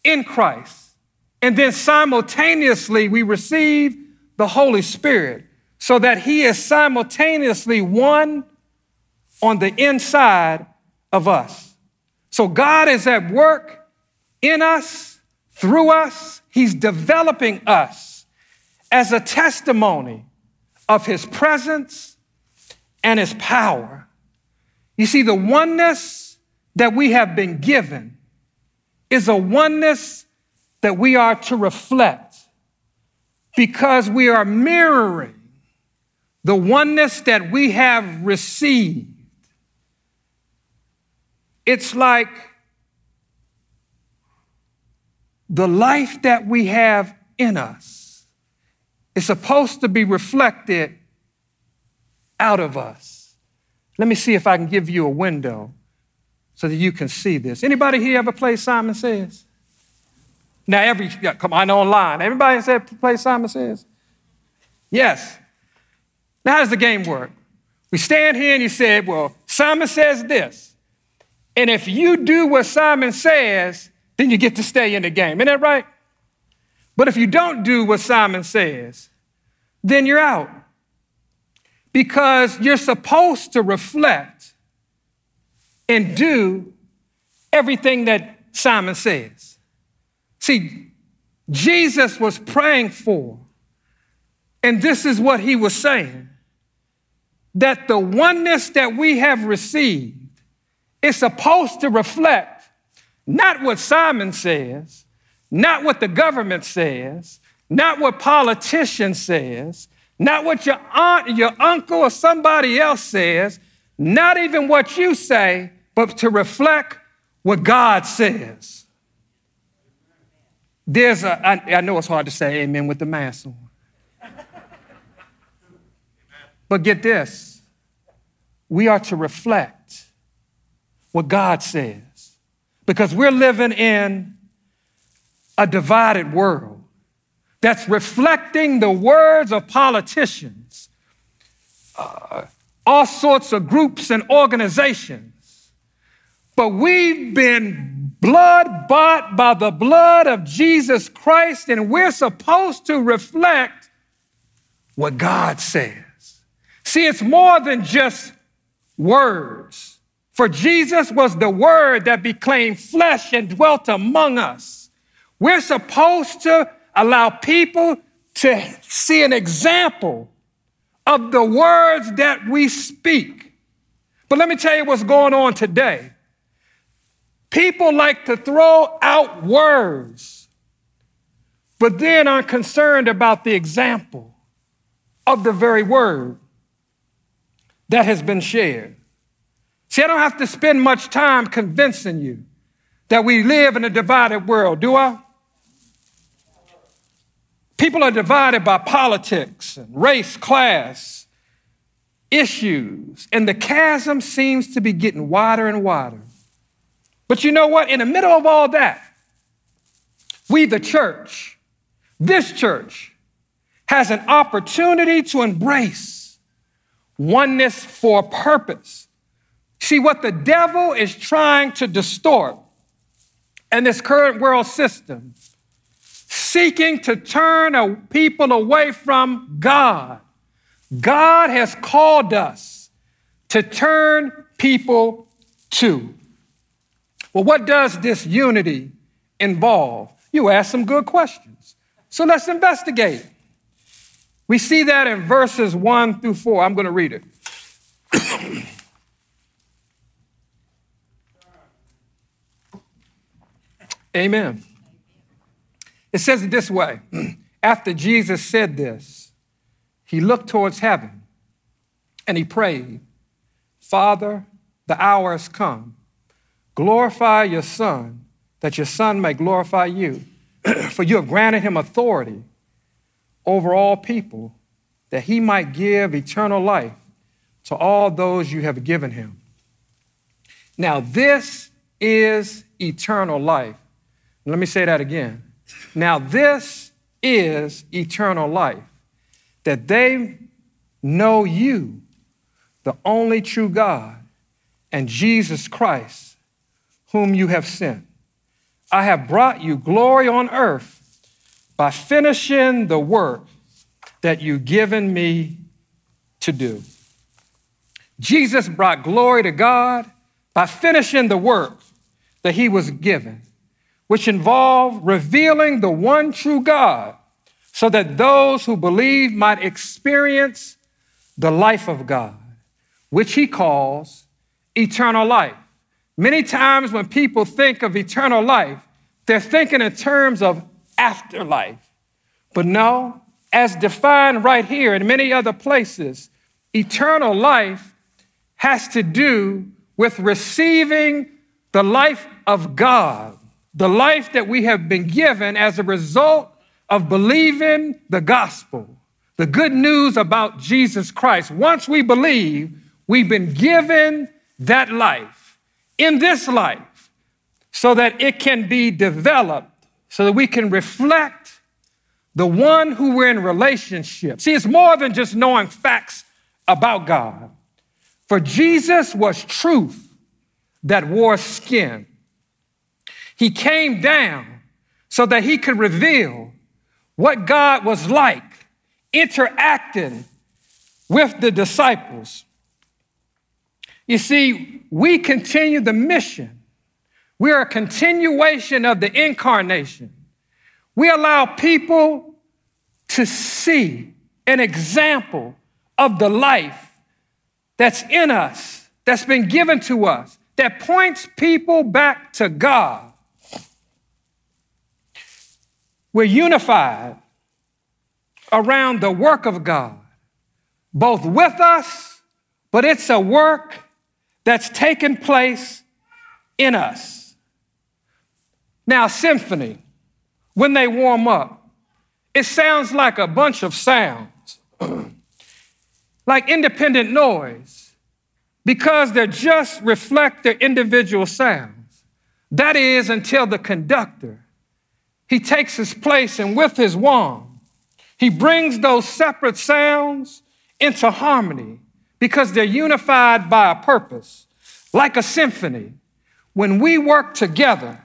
in 0.05 0.25
Christ. 0.25 0.97
And 1.43 1.57
then 1.57 1.73
simultaneously, 1.73 3.09
we 3.09 3.23
receive 3.23 3.97
the 4.37 4.49
Holy 4.49 4.83
Spirit 4.83 5.45
so 5.79 5.99
that 5.99 6.19
He 6.23 6.43
is 6.43 6.63
simultaneously 6.63 7.81
one 7.81 8.45
on 9.43 9.59
the 9.59 9.75
inside 9.77 10.67
of 11.13 11.29
us. 11.29 11.75
So 12.31 12.49
God 12.49 12.89
is 12.89 13.07
at 13.07 13.31
work 13.31 13.87
in 14.43 14.63
us, 14.63 15.21
through 15.53 15.91
us. 15.91 16.43
He's 16.49 16.75
developing 16.75 17.63
us 17.67 18.27
as 18.91 19.13
a 19.13 19.21
testimony 19.21 20.25
of 20.89 21.07
His 21.07 21.27
presence 21.27 22.17
and 23.03 23.21
His 23.21 23.35
power. 23.35 24.08
You 24.99 25.07
see, 25.07 25.23
the 25.23 25.35
oneness 25.35 26.37
that 26.75 26.93
we 26.93 27.13
have 27.13 27.35
been 27.35 27.59
given 27.59 28.19
is 29.09 29.29
a 29.29 29.37
oneness 29.37 30.27
that 30.83 30.99
we 30.99 31.17
are 31.17 31.37
to 31.37 31.57
reflect 31.57 32.35
because 33.57 34.11
we 34.11 34.29
are 34.29 34.45
mirroring 34.45 35.41
the 36.45 36.55
oneness 36.55 37.21
that 37.23 37.51
we 37.51 37.73
have 37.73 38.23
received. 38.23 39.15
It's 41.65 41.95
like 41.95 42.29
the 45.49 45.69
life 45.69 46.23
that 46.23 46.47
we 46.47 46.67
have 46.67 47.15
in 47.37 47.57
us 47.57 48.27
is 49.15 49.27
supposed 49.27 49.81
to 49.83 49.89
be 49.89 50.05
reflected 50.05 50.99
out 52.41 52.61
of 52.61 52.77
us. 52.77 53.18
Let 53.99 54.09
me 54.09 54.15
see 54.15 54.35
if 54.35 54.47
I 54.47 54.57
can 54.57 54.67
give 54.67 54.89
you 54.89 55.05
a 55.07 55.11
window 55.11 55.73
so 56.55 56.69
that 56.69 56.77
you 56.77 56.93
can 56.93 57.09
see 57.09 57.39
this. 57.39 57.63
Anybody 57.63 57.99
here 57.99 58.19
ever 58.19 58.33
play 58.33 58.57
Simon 58.57 58.95
Says? 58.95 59.45
Now, 60.67 60.83
every, 60.83 61.11
yeah, 61.23 61.35
come 61.35 61.53
on, 61.53 61.71
online. 61.71 62.23
Everybody 62.23 62.61
said 62.63 63.01
play 63.01 63.17
Simon 63.17 63.49
Says? 63.49 63.85
Yes. 64.91 65.39
Now, 66.45 66.53
how 66.53 66.59
does 66.61 66.71
the 66.71 66.77
game 66.77 67.03
work? 67.05 67.31
We 67.91 67.99
stand 67.99 68.37
here 68.37 68.55
and 68.55 68.63
you 68.63 68.69
said, 68.69 69.07
well, 69.07 69.35
Simon 69.47 69.89
says 69.89 70.25
this. 70.25 70.75
And 71.57 71.71
if 71.71 71.89
you 71.89 72.19
do 72.19 72.47
what 72.47 72.67
Simon 72.67 73.13
says, 73.13 73.91
then 74.17 74.31
you 74.31 74.37
get 74.37 74.57
to 74.57 74.63
stay 74.63 74.95
in 74.95 75.03
the 75.03 75.11
game. 75.11 75.41
Isn't 75.41 75.47
that 75.47 75.61
right? 75.61 75.85
But 76.97 77.09
if 77.09 77.17
you 77.17 77.27
don't 77.27 77.63
do 77.63 77.85
what 77.85 78.01
Simon 78.01 78.45
says, 78.45 79.09
then 79.83 80.07
you're 80.07 80.19
out. 80.19 80.51
Because 81.93 82.61
you're 82.61 82.77
supposed 82.77 83.53
to 83.53 83.63
reflect 83.63 84.55
and 85.89 86.17
do 86.17 86.73
everything 87.53 88.05
that 88.05 88.39
Simon 88.53 88.95
says. 88.95 89.59
See, 90.39 90.93
Jesus 91.51 92.21
was 92.21 92.39
praying 92.39 92.91
for, 92.91 93.39
and 94.63 94.83
this 94.83 95.07
is 95.07 95.19
what 95.19 95.41
he 95.41 95.57
was 95.57 95.75
saying 95.75 96.29
that 97.55 97.89
the 97.89 97.99
oneness 97.99 98.71
that 98.71 98.97
we 98.97 99.19
have 99.19 99.45
received 99.45 100.41
is 101.03 101.17
supposed 101.17 101.81
to 101.81 101.91
reflect 101.91 102.69
not 103.27 103.63
what 103.63 103.79
Simon 103.79 104.33
says, 104.33 105.05
not 105.51 105.83
what 105.83 106.01
the 106.01 106.09
government 106.09 106.65
says, 106.65 107.41
not 107.69 107.99
what 107.99 108.19
politicians 108.19 109.21
says, 109.21 109.89
not 110.19 110.45
what 110.45 110.67
your 110.67 110.81
aunt, 110.93 111.37
your 111.37 111.53
uncle, 111.61 111.99
or 111.99 112.11
somebody 112.11 112.81
else 112.81 113.03
says, 113.03 113.61
not 113.97 114.37
even 114.37 114.69
what 114.69 114.97
you 114.97 115.15
say, 115.15 115.73
but 115.95 116.19
to 116.19 116.31
reflect 116.31 116.99
what 117.43 117.63
God 117.63 118.05
says. 118.07 118.87
There's 120.87 121.23
a, 121.23 121.47
I, 121.47 121.77
I 121.77 121.81
know 121.83 121.99
it's 121.99 122.07
hard 122.07 122.27
to 122.27 122.33
say 122.33 122.63
amen 122.63 122.87
with 122.87 122.99
the 122.99 123.07
mask 123.07 123.47
on. 123.47 123.55
But 126.69 126.83
get 126.83 127.03
this 127.03 127.59
we 128.69 128.89
are 128.89 129.01
to 129.01 129.17
reflect 129.17 130.05
what 131.13 131.29
God 131.29 131.63
says 131.63 132.37
because 132.85 133.15
we're 133.15 133.31
living 133.31 133.73
in 133.73 134.37
a 135.57 135.67
divided 135.67 136.33
world 136.33 136.78
that's 137.61 137.89
reflecting 137.89 138.81
the 138.81 138.91
words 138.91 139.53
of 139.53 139.67
politicians, 139.67 140.89
uh, 141.97 142.47
all 142.87 143.07
sorts 143.07 143.53
of 143.53 143.69
groups 143.69 144.11
and 144.11 144.23
organizations. 144.31 145.73
But 146.55 146.71
we've 146.71 147.35
been 147.35 148.13
blood 148.21 148.89
bought 148.89 149.37
by 149.37 149.55
the 149.55 149.71
blood 149.71 150.27
of 150.27 150.45
Jesus 150.45 151.09
Christ, 151.09 151.69
and 151.69 151.89
we're 151.91 152.11
supposed 152.11 152.87
to 152.87 153.01
reflect 153.01 153.91
what 154.95 155.17
God 155.17 155.61
says. 155.61 156.41
See, 156.85 157.07
it's 157.07 157.23
more 157.23 157.61
than 157.61 157.85
just 157.85 158.33
words. 158.97 159.99
For 160.33 160.49
Jesus 160.49 161.13
was 161.13 161.37
the 161.37 161.51
word 161.51 162.05
that 162.07 162.23
became 162.23 162.75
flesh 162.75 163.33
and 163.33 163.49
dwelt 163.49 163.89
among 163.89 164.39
us. 164.39 164.91
We're 165.39 165.61
supposed 165.61 166.43
to 166.43 166.71
allow 167.03 167.31
people 167.31 167.97
to 168.35 168.77
see 168.83 169.23
an 169.23 169.33
example 169.33 170.29
of 171.07 171.33
the 171.33 171.43
words 171.43 172.13
that 172.17 172.49
we 172.49 172.69
speak. 172.69 173.53
But 174.29 174.39
let 174.39 174.49
me 174.49 174.57
tell 174.57 174.77
you 174.77 174.85
what's 174.85 175.05
going 175.05 175.33
on 175.33 175.55
today. 175.55 176.13
People 177.51 177.95
like 177.95 178.27
to 178.27 178.37
throw 178.37 178.99
out 179.01 179.43
words, 179.43 180.49
but 181.79 181.99
then 181.99 182.29
are 182.29 182.43
concerned 182.43 183.09
about 183.09 183.45
the 183.45 183.55
example 183.55 184.35
of 185.27 185.45
the 185.45 185.53
very 185.53 185.83
word 185.83 186.39
that 187.89 188.05
has 188.05 188.23
been 188.23 188.41
shared. 188.41 188.97
See, 189.89 190.03
I 190.03 190.07
don't 190.07 190.19
have 190.19 190.37
to 190.39 190.47
spend 190.47 190.83
much 190.83 191.09
time 191.09 191.47
convincing 191.47 192.21
you 192.21 192.45
that 193.09 193.25
we 193.25 193.43
live 193.43 193.77
in 193.77 193.85
a 193.85 193.91
divided 193.91 194.47
world, 194.47 194.81
do 194.81 194.95
I? 194.95 195.19
People 197.79 198.03
are 198.03 198.11
divided 198.11 198.65
by 198.65 198.77
politics 198.79 199.77
and 199.77 199.89
race, 199.91 200.37
class, 200.37 201.27
issues, 202.31 203.29
and 203.33 203.49
the 203.49 203.55
chasm 203.55 204.21
seems 204.21 204.75
to 204.75 204.81
be 204.81 204.93
getting 204.93 205.29
wider 205.29 205.67
and 205.67 205.83
wider. 205.83 206.21
But 207.29 207.45
you 207.45 207.53
know 207.53 207.69
what? 207.69 207.89
In 207.89 208.01
the 208.01 208.07
middle 208.07 208.33
of 208.33 208.45
all 208.47 208.69
that, 208.71 209.01
we, 210.51 210.67
the 210.67 210.81
church, 210.81 211.59
this 212.19 212.53
church, 212.53 213.15
has 213.87 214.11
an 214.11 214.21
opportunity 214.29 215.23
to 215.23 215.43
embrace 215.43 216.39
oneness 217.17 217.85
for 217.85 218.21
a 218.21 218.23
purpose. 218.23 219.09
See, 219.81 219.99
what 219.99 220.23
the 220.23 220.33
devil 220.33 220.93
is 220.93 221.15
trying 221.15 221.73
to 221.73 221.87
distort 221.87 222.59
in 223.71 223.85
this 223.85 224.01
current 224.01 224.41
world 224.41 224.67
system, 224.67 225.35
seeking 226.29 227.01
to 227.01 227.17
turn 227.17 227.75
a 227.75 227.97
people 228.11 228.53
away 228.53 228.93
from 228.93 229.57
God. 229.59 230.21
God 231.01 231.49
has 231.51 231.75
called 231.77 232.35
us 232.35 232.91
to 233.49 233.63
turn 233.63 234.45
people 234.59 235.27
to. 235.71 236.15
Well, 237.33 237.45
what 237.45 237.67
does 237.67 237.99
this 238.01 238.27
unity 238.27 238.93
involve? 239.41 240.13
You 240.31 240.51
ask 240.51 240.71
some 240.71 240.85
good 240.85 241.07
questions. 241.07 241.77
So 242.11 242.25
let's 242.25 242.47
investigate. 242.49 243.27
We 244.49 244.59
see 244.59 244.83
that 244.85 245.07
in 245.07 245.23
verses 245.23 245.75
one 245.75 246.21
through 246.21 246.35
four. 246.35 246.63
I'm 246.63 246.75
going 246.75 246.85
to 246.85 246.93
read 246.93 247.15
it. 247.15 247.23
Amen. 254.17 254.65
It 256.13 256.19
says 256.19 256.43
it 256.43 256.51
this 256.51 256.71
way 256.71 257.01
After 257.63 257.93
Jesus 257.93 258.45
said 258.45 258.77
this, 258.77 259.33
he 260.05 260.21
looked 260.21 260.49
towards 260.49 260.79
heaven 260.79 261.23
and 262.27 262.39
he 262.39 262.45
prayed, 262.45 263.01
Father, 263.81 264.47
the 264.87 265.03
hour 265.03 265.33
has 265.33 265.49
come. 265.49 265.97
Glorify 266.75 267.45
your 267.45 267.63
Son, 267.63 268.25
that 268.61 268.79
your 268.79 268.87
Son 268.87 269.21
may 269.21 269.35
glorify 269.35 269.87
you. 269.87 270.25
For 270.91 271.03
you 271.03 271.17
have 271.17 271.29
granted 271.29 271.63
him 271.63 271.77
authority 271.77 272.45
over 273.45 273.75
all 273.75 273.97
people, 273.97 274.55
that 275.11 275.25
he 275.25 275.41
might 275.41 275.73
give 275.73 276.15
eternal 276.15 276.63
life 276.63 276.93
to 277.65 277.75
all 277.75 278.11
those 278.11 278.53
you 278.53 278.63
have 278.63 278.85
given 278.85 279.11
him. 279.11 279.41
Now, 280.77 281.01
this 281.01 281.71
is 282.01 282.65
eternal 282.81 283.41
life. 283.41 283.77
Let 284.47 284.59
me 284.59 284.67
say 284.67 284.85
that 284.85 285.01
again. 285.01 285.48
Now, 285.95 286.19
this 286.19 286.93
is 287.23 287.85
eternal 287.93 288.49
life, 288.49 288.83
that 289.65 289.89
they 289.89 290.39
know 291.03 291.45
you, 291.45 292.03
the 292.85 292.97
only 293.05 293.43
true 293.43 293.69
God, 293.69 294.17
and 294.93 295.09
Jesus 295.09 295.69
Christ, 295.69 296.37
whom 297.13 297.35
you 297.35 297.49
have 297.49 297.67
sent. 297.67 298.07
I 298.91 299.05
have 299.05 299.29
brought 299.29 299.63
you 299.63 299.77
glory 299.77 300.29
on 300.29 300.49
earth 300.51 300.95
by 301.77 301.91
finishing 301.91 302.87
the 302.87 302.99
work 302.99 303.47
that 304.23 304.41
you've 304.41 304.65
given 304.65 305.13
me 305.13 305.59
to 306.41 306.53
do. 306.53 306.83
Jesus 308.21 308.69
brought 308.69 309.05
glory 309.05 309.43
to 309.43 309.53
God 309.53 310.11
by 310.55 310.67
finishing 310.67 311.29
the 311.29 311.37
work 311.37 311.79
that 312.43 312.55
he 312.55 312.69
was 312.69 312.91
given, 312.91 313.43
which 314.09 314.27
involved 314.27 315.07
revealing 315.07 315.81
the 315.81 315.91
one 315.91 316.33
true 316.33 316.61
God 316.61 317.15
so 317.73 317.89
that 317.89 318.19
those 318.19 318.65
who 318.65 318.77
believe 318.77 319.33
might 319.33 319.63
experience 319.63 320.77
the 321.37 321.51
life 321.51 321.89
of 321.89 322.07
God, 322.07 322.35
which 323.11 323.35
he 323.35 323.47
calls 323.47 324.27
eternal 324.75 325.27
life. 325.27 325.55
Many 326.17 326.43
times 326.43 326.91
when 326.91 327.07
people 327.09 327.45
think 327.45 327.85
of 327.85 327.97
eternal 327.97 328.43
life, 328.43 328.83
they're 329.27 329.39
thinking 329.39 329.81
in 329.81 329.95
terms 329.95 330.43
of 330.43 330.65
afterlife. 330.99 331.79
But 332.55 332.67
no, 332.67 333.23
as 333.53 333.77
defined 333.77 334.43
right 334.43 334.65
here 334.65 334.95
and 334.95 335.07
many 335.07 335.33
other 335.33 335.53
places, 335.53 336.31
eternal 336.75 337.35
life 337.35 337.95
has 338.57 338.89
to 338.89 339.03
do 339.05 339.71
with 339.97 340.19
receiving 340.19 341.29
the 341.73 341.83
life 341.83 342.27
of 342.47 342.75
God, 342.75 343.38
the 343.79 343.89
life 343.89 344.33
that 344.33 344.49
we 344.49 344.65
have 344.65 344.89
been 344.89 345.07
given 345.07 345.57
as 345.57 345.79
a 345.79 345.85
result 345.85 346.51
of 346.89 347.09
believing 347.09 348.01
the 348.11 348.21
gospel, 348.21 348.99
the 349.37 349.47
good 349.47 349.73
news 349.73 350.17
about 350.17 350.59
Jesus 350.59 351.13
Christ. 351.13 351.53
Once 351.53 351.89
we 351.89 352.03
believe, 352.03 352.77
we've 353.07 353.29
been 353.29 353.55
given 353.55 354.29
that 354.59 354.91
life 354.91 355.59
in 355.97 356.19
this 356.19 356.49
life 356.49 357.11
so 357.71 357.95
that 357.95 358.21
it 358.21 358.41
can 358.41 358.69
be 358.69 358.91
developed, 358.91 359.87
so 360.09 360.25
that 360.25 360.33
we 360.33 360.49
can 360.49 360.71
reflect 360.71 361.61
the 362.35 362.49
one 362.49 362.91
who 362.91 363.15
we're 363.15 363.31
in 363.31 363.45
relationship. 363.45 364.41
See, 364.41 364.55
it's 364.55 364.67
more 364.67 364.97
than 364.97 365.15
just 365.15 365.37
knowing 365.37 365.69
facts 365.69 366.25
about 366.67 367.07
God. 367.07 367.53
For 368.27 368.41
Jesus 368.41 369.15
was 369.15 369.45
truth 369.45 370.17
that 370.83 371.07
wore 371.07 371.37
skin. 371.37 372.08
He 373.39 373.51
came 373.51 374.01
down 374.01 374.61
so 375.09 375.25
that 375.27 375.45
he 375.45 375.59
could 375.59 375.79
reveal 375.79 376.53
what 377.15 377.47
God 377.47 377.85
was 377.85 378.11
like 378.11 378.43
interacting 379.13 380.25
with 381.09 381.41
the 381.41 381.51
disciples. 381.51 382.45
You 384.07 384.19
see, 384.19 384.83
we 384.91 385.19
continue 385.19 385.81
the 385.81 385.93
mission. 385.93 386.63
We 387.39 387.53
are 387.53 387.63
a 387.63 387.67
continuation 387.67 388.85
of 388.85 389.01
the 389.01 389.13
incarnation. 389.13 390.13
We 390.97 391.09
allow 391.09 391.47
people 391.47 392.35
to 393.09 393.25
see 393.25 394.15
an 394.47 394.59
example 394.59 395.55
of 395.97 396.19
the 396.19 396.29
life 396.29 396.93
that's 397.77 398.03
in 398.11 398.31
us, 398.31 398.89
that's 399.05 399.25
been 399.25 399.47
given 399.49 399.79
to 399.81 400.07
us, 400.07 400.39
that 400.57 400.81
points 400.81 401.29
people 401.37 401.85
back 401.85 402.33
to 402.35 402.49
God. 402.49 403.08
We're 406.19 406.25
unified 406.25 407.15
around 408.51 409.01
the 409.01 409.11
work 409.13 409.47
of 409.47 409.63
God, 409.63 410.01
both 410.93 411.25
with 411.25 411.61
us, 411.61 412.23
but 412.73 412.85
it's 412.85 413.09
a 413.09 413.21
work 413.21 413.85
that's 414.43 414.69
taken 414.71 415.17
place 415.17 415.85
in 416.59 416.75
us. 416.75 417.37
Now, 418.85 419.07
symphony, 419.07 419.79
when 420.55 420.73
they 420.73 420.89
warm 420.89 421.29
up, 421.29 421.71
it 422.35 422.47
sounds 422.47 422.91
like 422.91 423.19
a 423.21 423.29
bunch 423.29 423.63
of 423.63 423.73
sounds, 423.73 424.59
like 426.27 426.49
independent 426.49 427.13
noise, 427.13 427.93
because 428.65 429.13
they 429.13 429.29
just 429.29 429.81
reflect 429.83 430.43
their 430.43 430.55
individual 430.55 431.27
sounds. 431.27 432.03
That 432.51 432.75
is 432.75 433.09
until 433.09 433.47
the 433.47 433.61
conductor, 433.61 434.47
he 435.29 435.41
takes 435.41 435.77
his 435.77 435.95
place 435.95 436.39
and 436.39 436.57
with 436.57 436.77
his 436.77 436.97
wand, 436.97 437.45
he 438.17 438.31
brings 438.31 438.81
those 438.81 439.09
separate 439.09 439.57
sounds 439.57 440.43
into 440.81 441.11
harmony 441.11 441.81
because 442.19 442.53
they're 442.53 442.65
unified 442.65 443.49
by 443.49 443.71
a 443.71 443.77
purpose, 443.77 444.47
like 444.93 445.17
a 445.17 445.23
symphony. 445.23 445.93
When 446.55 446.81
we 446.81 446.99
work 446.99 447.35
together 447.35 448.03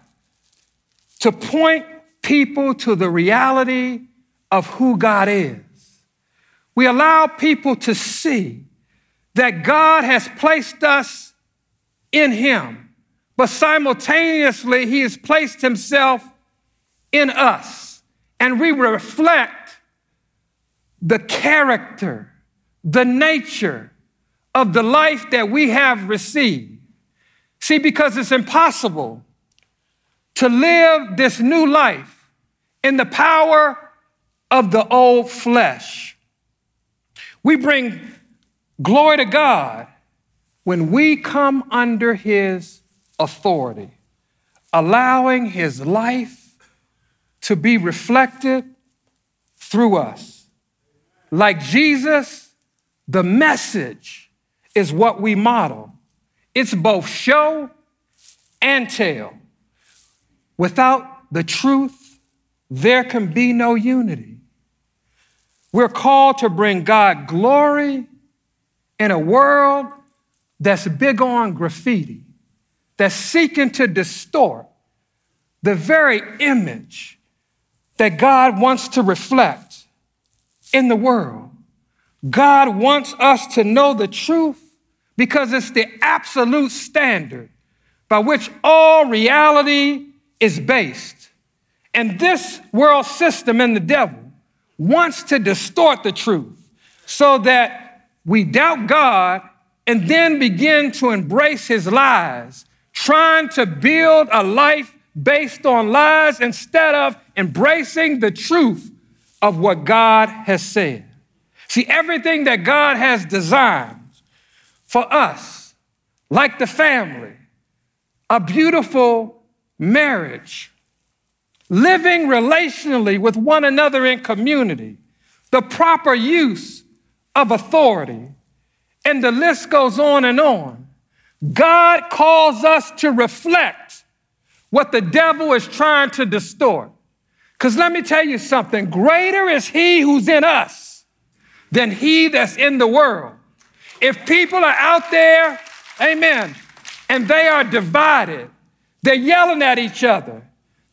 to 1.20 1.32
point 1.32 1.86
people 2.22 2.76
to 2.76 2.96
the 2.96 3.10
reality 3.10 4.02
of 4.52 4.68
who 4.68 4.98
God 4.98 5.28
is, 5.30 5.62
we 6.76 6.86
allow 6.86 7.28
people 7.28 7.76
to 7.78 7.96
see 7.96 8.66
that 9.36 9.64
God 9.64 10.04
has 10.04 10.30
placed 10.38 10.84
us 10.84 11.34
in 12.12 12.32
Him, 12.32 12.94
but 13.36 13.48
simultaneously, 13.48 14.86
He 14.86 15.02
has 15.02 15.18
placed 15.18 15.62
Himself 15.62 16.24
in 17.14 17.30
us, 17.30 18.04
and 18.42 18.60
we 18.60 18.72
reflect 18.72 19.78
the 21.02 21.20
character, 21.20 22.30
the 22.84 23.06
nature, 23.06 23.92
of 24.54 24.74
the 24.74 24.84
life 24.84 25.32
that 25.32 25.50
we 25.50 25.70
have 25.70 26.10
received. 26.10 26.80
See, 27.60 27.80
because 27.80 28.18
it's 28.18 28.32
impossible 28.32 29.24
to 30.36 30.50
live 30.50 31.18
this 31.18 31.40
new 31.40 31.66
life 31.68 32.30
in 32.84 32.98
the 32.98 33.06
power 33.06 33.78
of 34.52 34.72
the 34.72 34.88
old 34.88 35.32
flesh. 35.32 36.18
We 37.44 37.56
bring 37.56 38.00
glory 38.82 39.18
to 39.18 39.26
God 39.26 39.88
when 40.64 40.92
we 40.92 41.18
come 41.18 41.64
under 41.72 42.16
His 42.16 42.82
authority. 43.20 43.92
allowing 44.74 45.46
his 45.46 45.86
life 45.86 46.43
to 47.44 47.56
be 47.56 47.78
reflected 47.78 48.64
through 49.58 49.98
us. 49.98 50.48
Like 51.30 51.60
Jesus, 51.60 52.50
the 53.08 53.24
message 53.24 54.32
is 54.74 54.94
what 54.94 55.22
we 55.22 55.36
model. 55.36 55.92
It's 56.56 56.74
both 56.74 57.08
show 57.08 57.70
and 58.62 58.90
tell. 58.90 59.34
Without 60.58 61.34
the 61.34 61.44
truth, 61.44 62.20
there 62.70 63.04
can 63.04 63.34
be 63.34 63.52
no 63.52 63.76
unity. 63.76 64.38
We're 65.74 65.90
called 65.90 66.38
to 66.40 66.50
bring 66.50 66.84
God 66.84 67.28
glory 67.28 68.08
in 69.00 69.12
a 69.12 69.20
world 69.20 69.88
that's 70.60 70.88
big 70.88 71.22
on 71.22 71.54
graffiti, 71.54 72.24
that's 72.96 73.16
seeking 73.16 73.72
to 73.72 73.88
distort 73.88 74.68
the 75.62 75.76
very 75.76 76.22
image 76.40 77.20
that 77.98 78.18
God 78.18 78.60
wants 78.60 78.88
to 78.90 79.02
reflect 79.02 79.86
in 80.74 80.88
the 80.88 80.96
world. 80.96 81.52
God 82.30 82.76
wants 82.76 83.14
us 83.20 83.56
to 83.56 83.64
know 83.64 83.94
the 83.94 84.08
truth 84.08 84.60
because 85.18 85.54
it's 85.54 85.72
the 85.72 85.88
absolute 86.02 86.72
standard 86.72 87.50
by 88.10 88.20
which 88.20 88.50
all 88.64 89.06
reality 89.06 90.08
is 90.40 90.60
based. 90.60 91.30
And 91.94 92.20
this 92.20 92.60
world 92.72 93.06
system 93.06 93.62
and 93.62 93.76
the 93.76 93.82
devil 93.82 94.20
wants 94.78 95.24
to 95.24 95.40
distort 95.40 96.04
the 96.04 96.12
truth 96.12 96.70
so 97.06 97.38
that 97.40 98.08
we 98.26 98.44
doubt 98.44 98.88
God 98.88 99.42
and 99.86 100.08
then 100.08 100.40
begin 100.40 100.92
to 100.94 101.12
embrace 101.12 101.68
his 101.68 101.88
lies, 101.88 102.66
trying 102.94 103.50
to 103.50 103.66
build 103.66 104.30
a 104.32 104.44
life 104.44 104.96
based 105.22 105.66
on 105.66 105.92
lies 105.92 106.40
instead 106.40 106.96
of 106.96 107.16
embracing 107.38 108.20
the 108.20 108.32
truth 108.32 108.92
of 109.42 109.58
what 109.60 109.86
God 109.86 110.30
has 110.30 110.62
said. 110.62 111.06
See, 111.68 111.86
everything 111.86 112.46
that 112.46 112.64
God 112.64 112.98
has 112.98 113.26
designed 113.26 114.00
for 114.86 115.12
us, 115.12 115.76
like 116.30 116.60
the 116.60 116.68
family, 116.68 117.34
a 118.30 118.40
beautiful 118.40 119.44
marriage, 119.78 120.72
living 121.70 122.28
relationally 122.28 123.20
with 123.20 123.36
one 123.36 123.64
another 123.64 124.06
in 124.06 124.20
community, 124.22 124.98
the 125.52 125.62
proper 125.62 126.14
use 126.14 126.84
of 127.36 127.52
authority, 127.52 128.30
and 129.06 129.24
the 129.24 129.32
list 129.32 129.70
goes 129.70 130.00
on 130.00 130.26
and 130.26 130.40
on. 130.40 130.88
God 131.52 132.10
calls 132.10 132.64
us 132.64 132.92
to 132.98 133.12
reflect 133.12 134.03
what 134.74 134.92
the 134.92 135.02
devil 135.02 135.54
is 135.54 135.68
trying 135.68 136.10
to 136.10 136.26
distort. 136.26 136.90
Because 137.52 137.78
let 137.78 137.92
me 137.92 138.02
tell 138.02 138.26
you 138.26 138.40
something 138.40 138.90
greater 138.90 139.48
is 139.48 139.68
he 139.68 140.02
who's 140.02 140.28
in 140.28 140.44
us 140.44 141.06
than 141.72 141.92
he 141.92 142.28
that's 142.28 142.58
in 142.58 142.80
the 142.80 142.88
world. 142.88 143.36
If 144.02 144.26
people 144.26 144.58
are 144.58 144.76
out 144.76 145.12
there, 145.12 145.60
amen, 146.02 146.56
and 147.08 147.28
they 147.28 147.48
are 147.48 147.64
divided, 147.64 148.50
they're 149.04 149.14
yelling 149.14 149.62
at 149.62 149.78
each 149.78 150.04
other, 150.04 150.42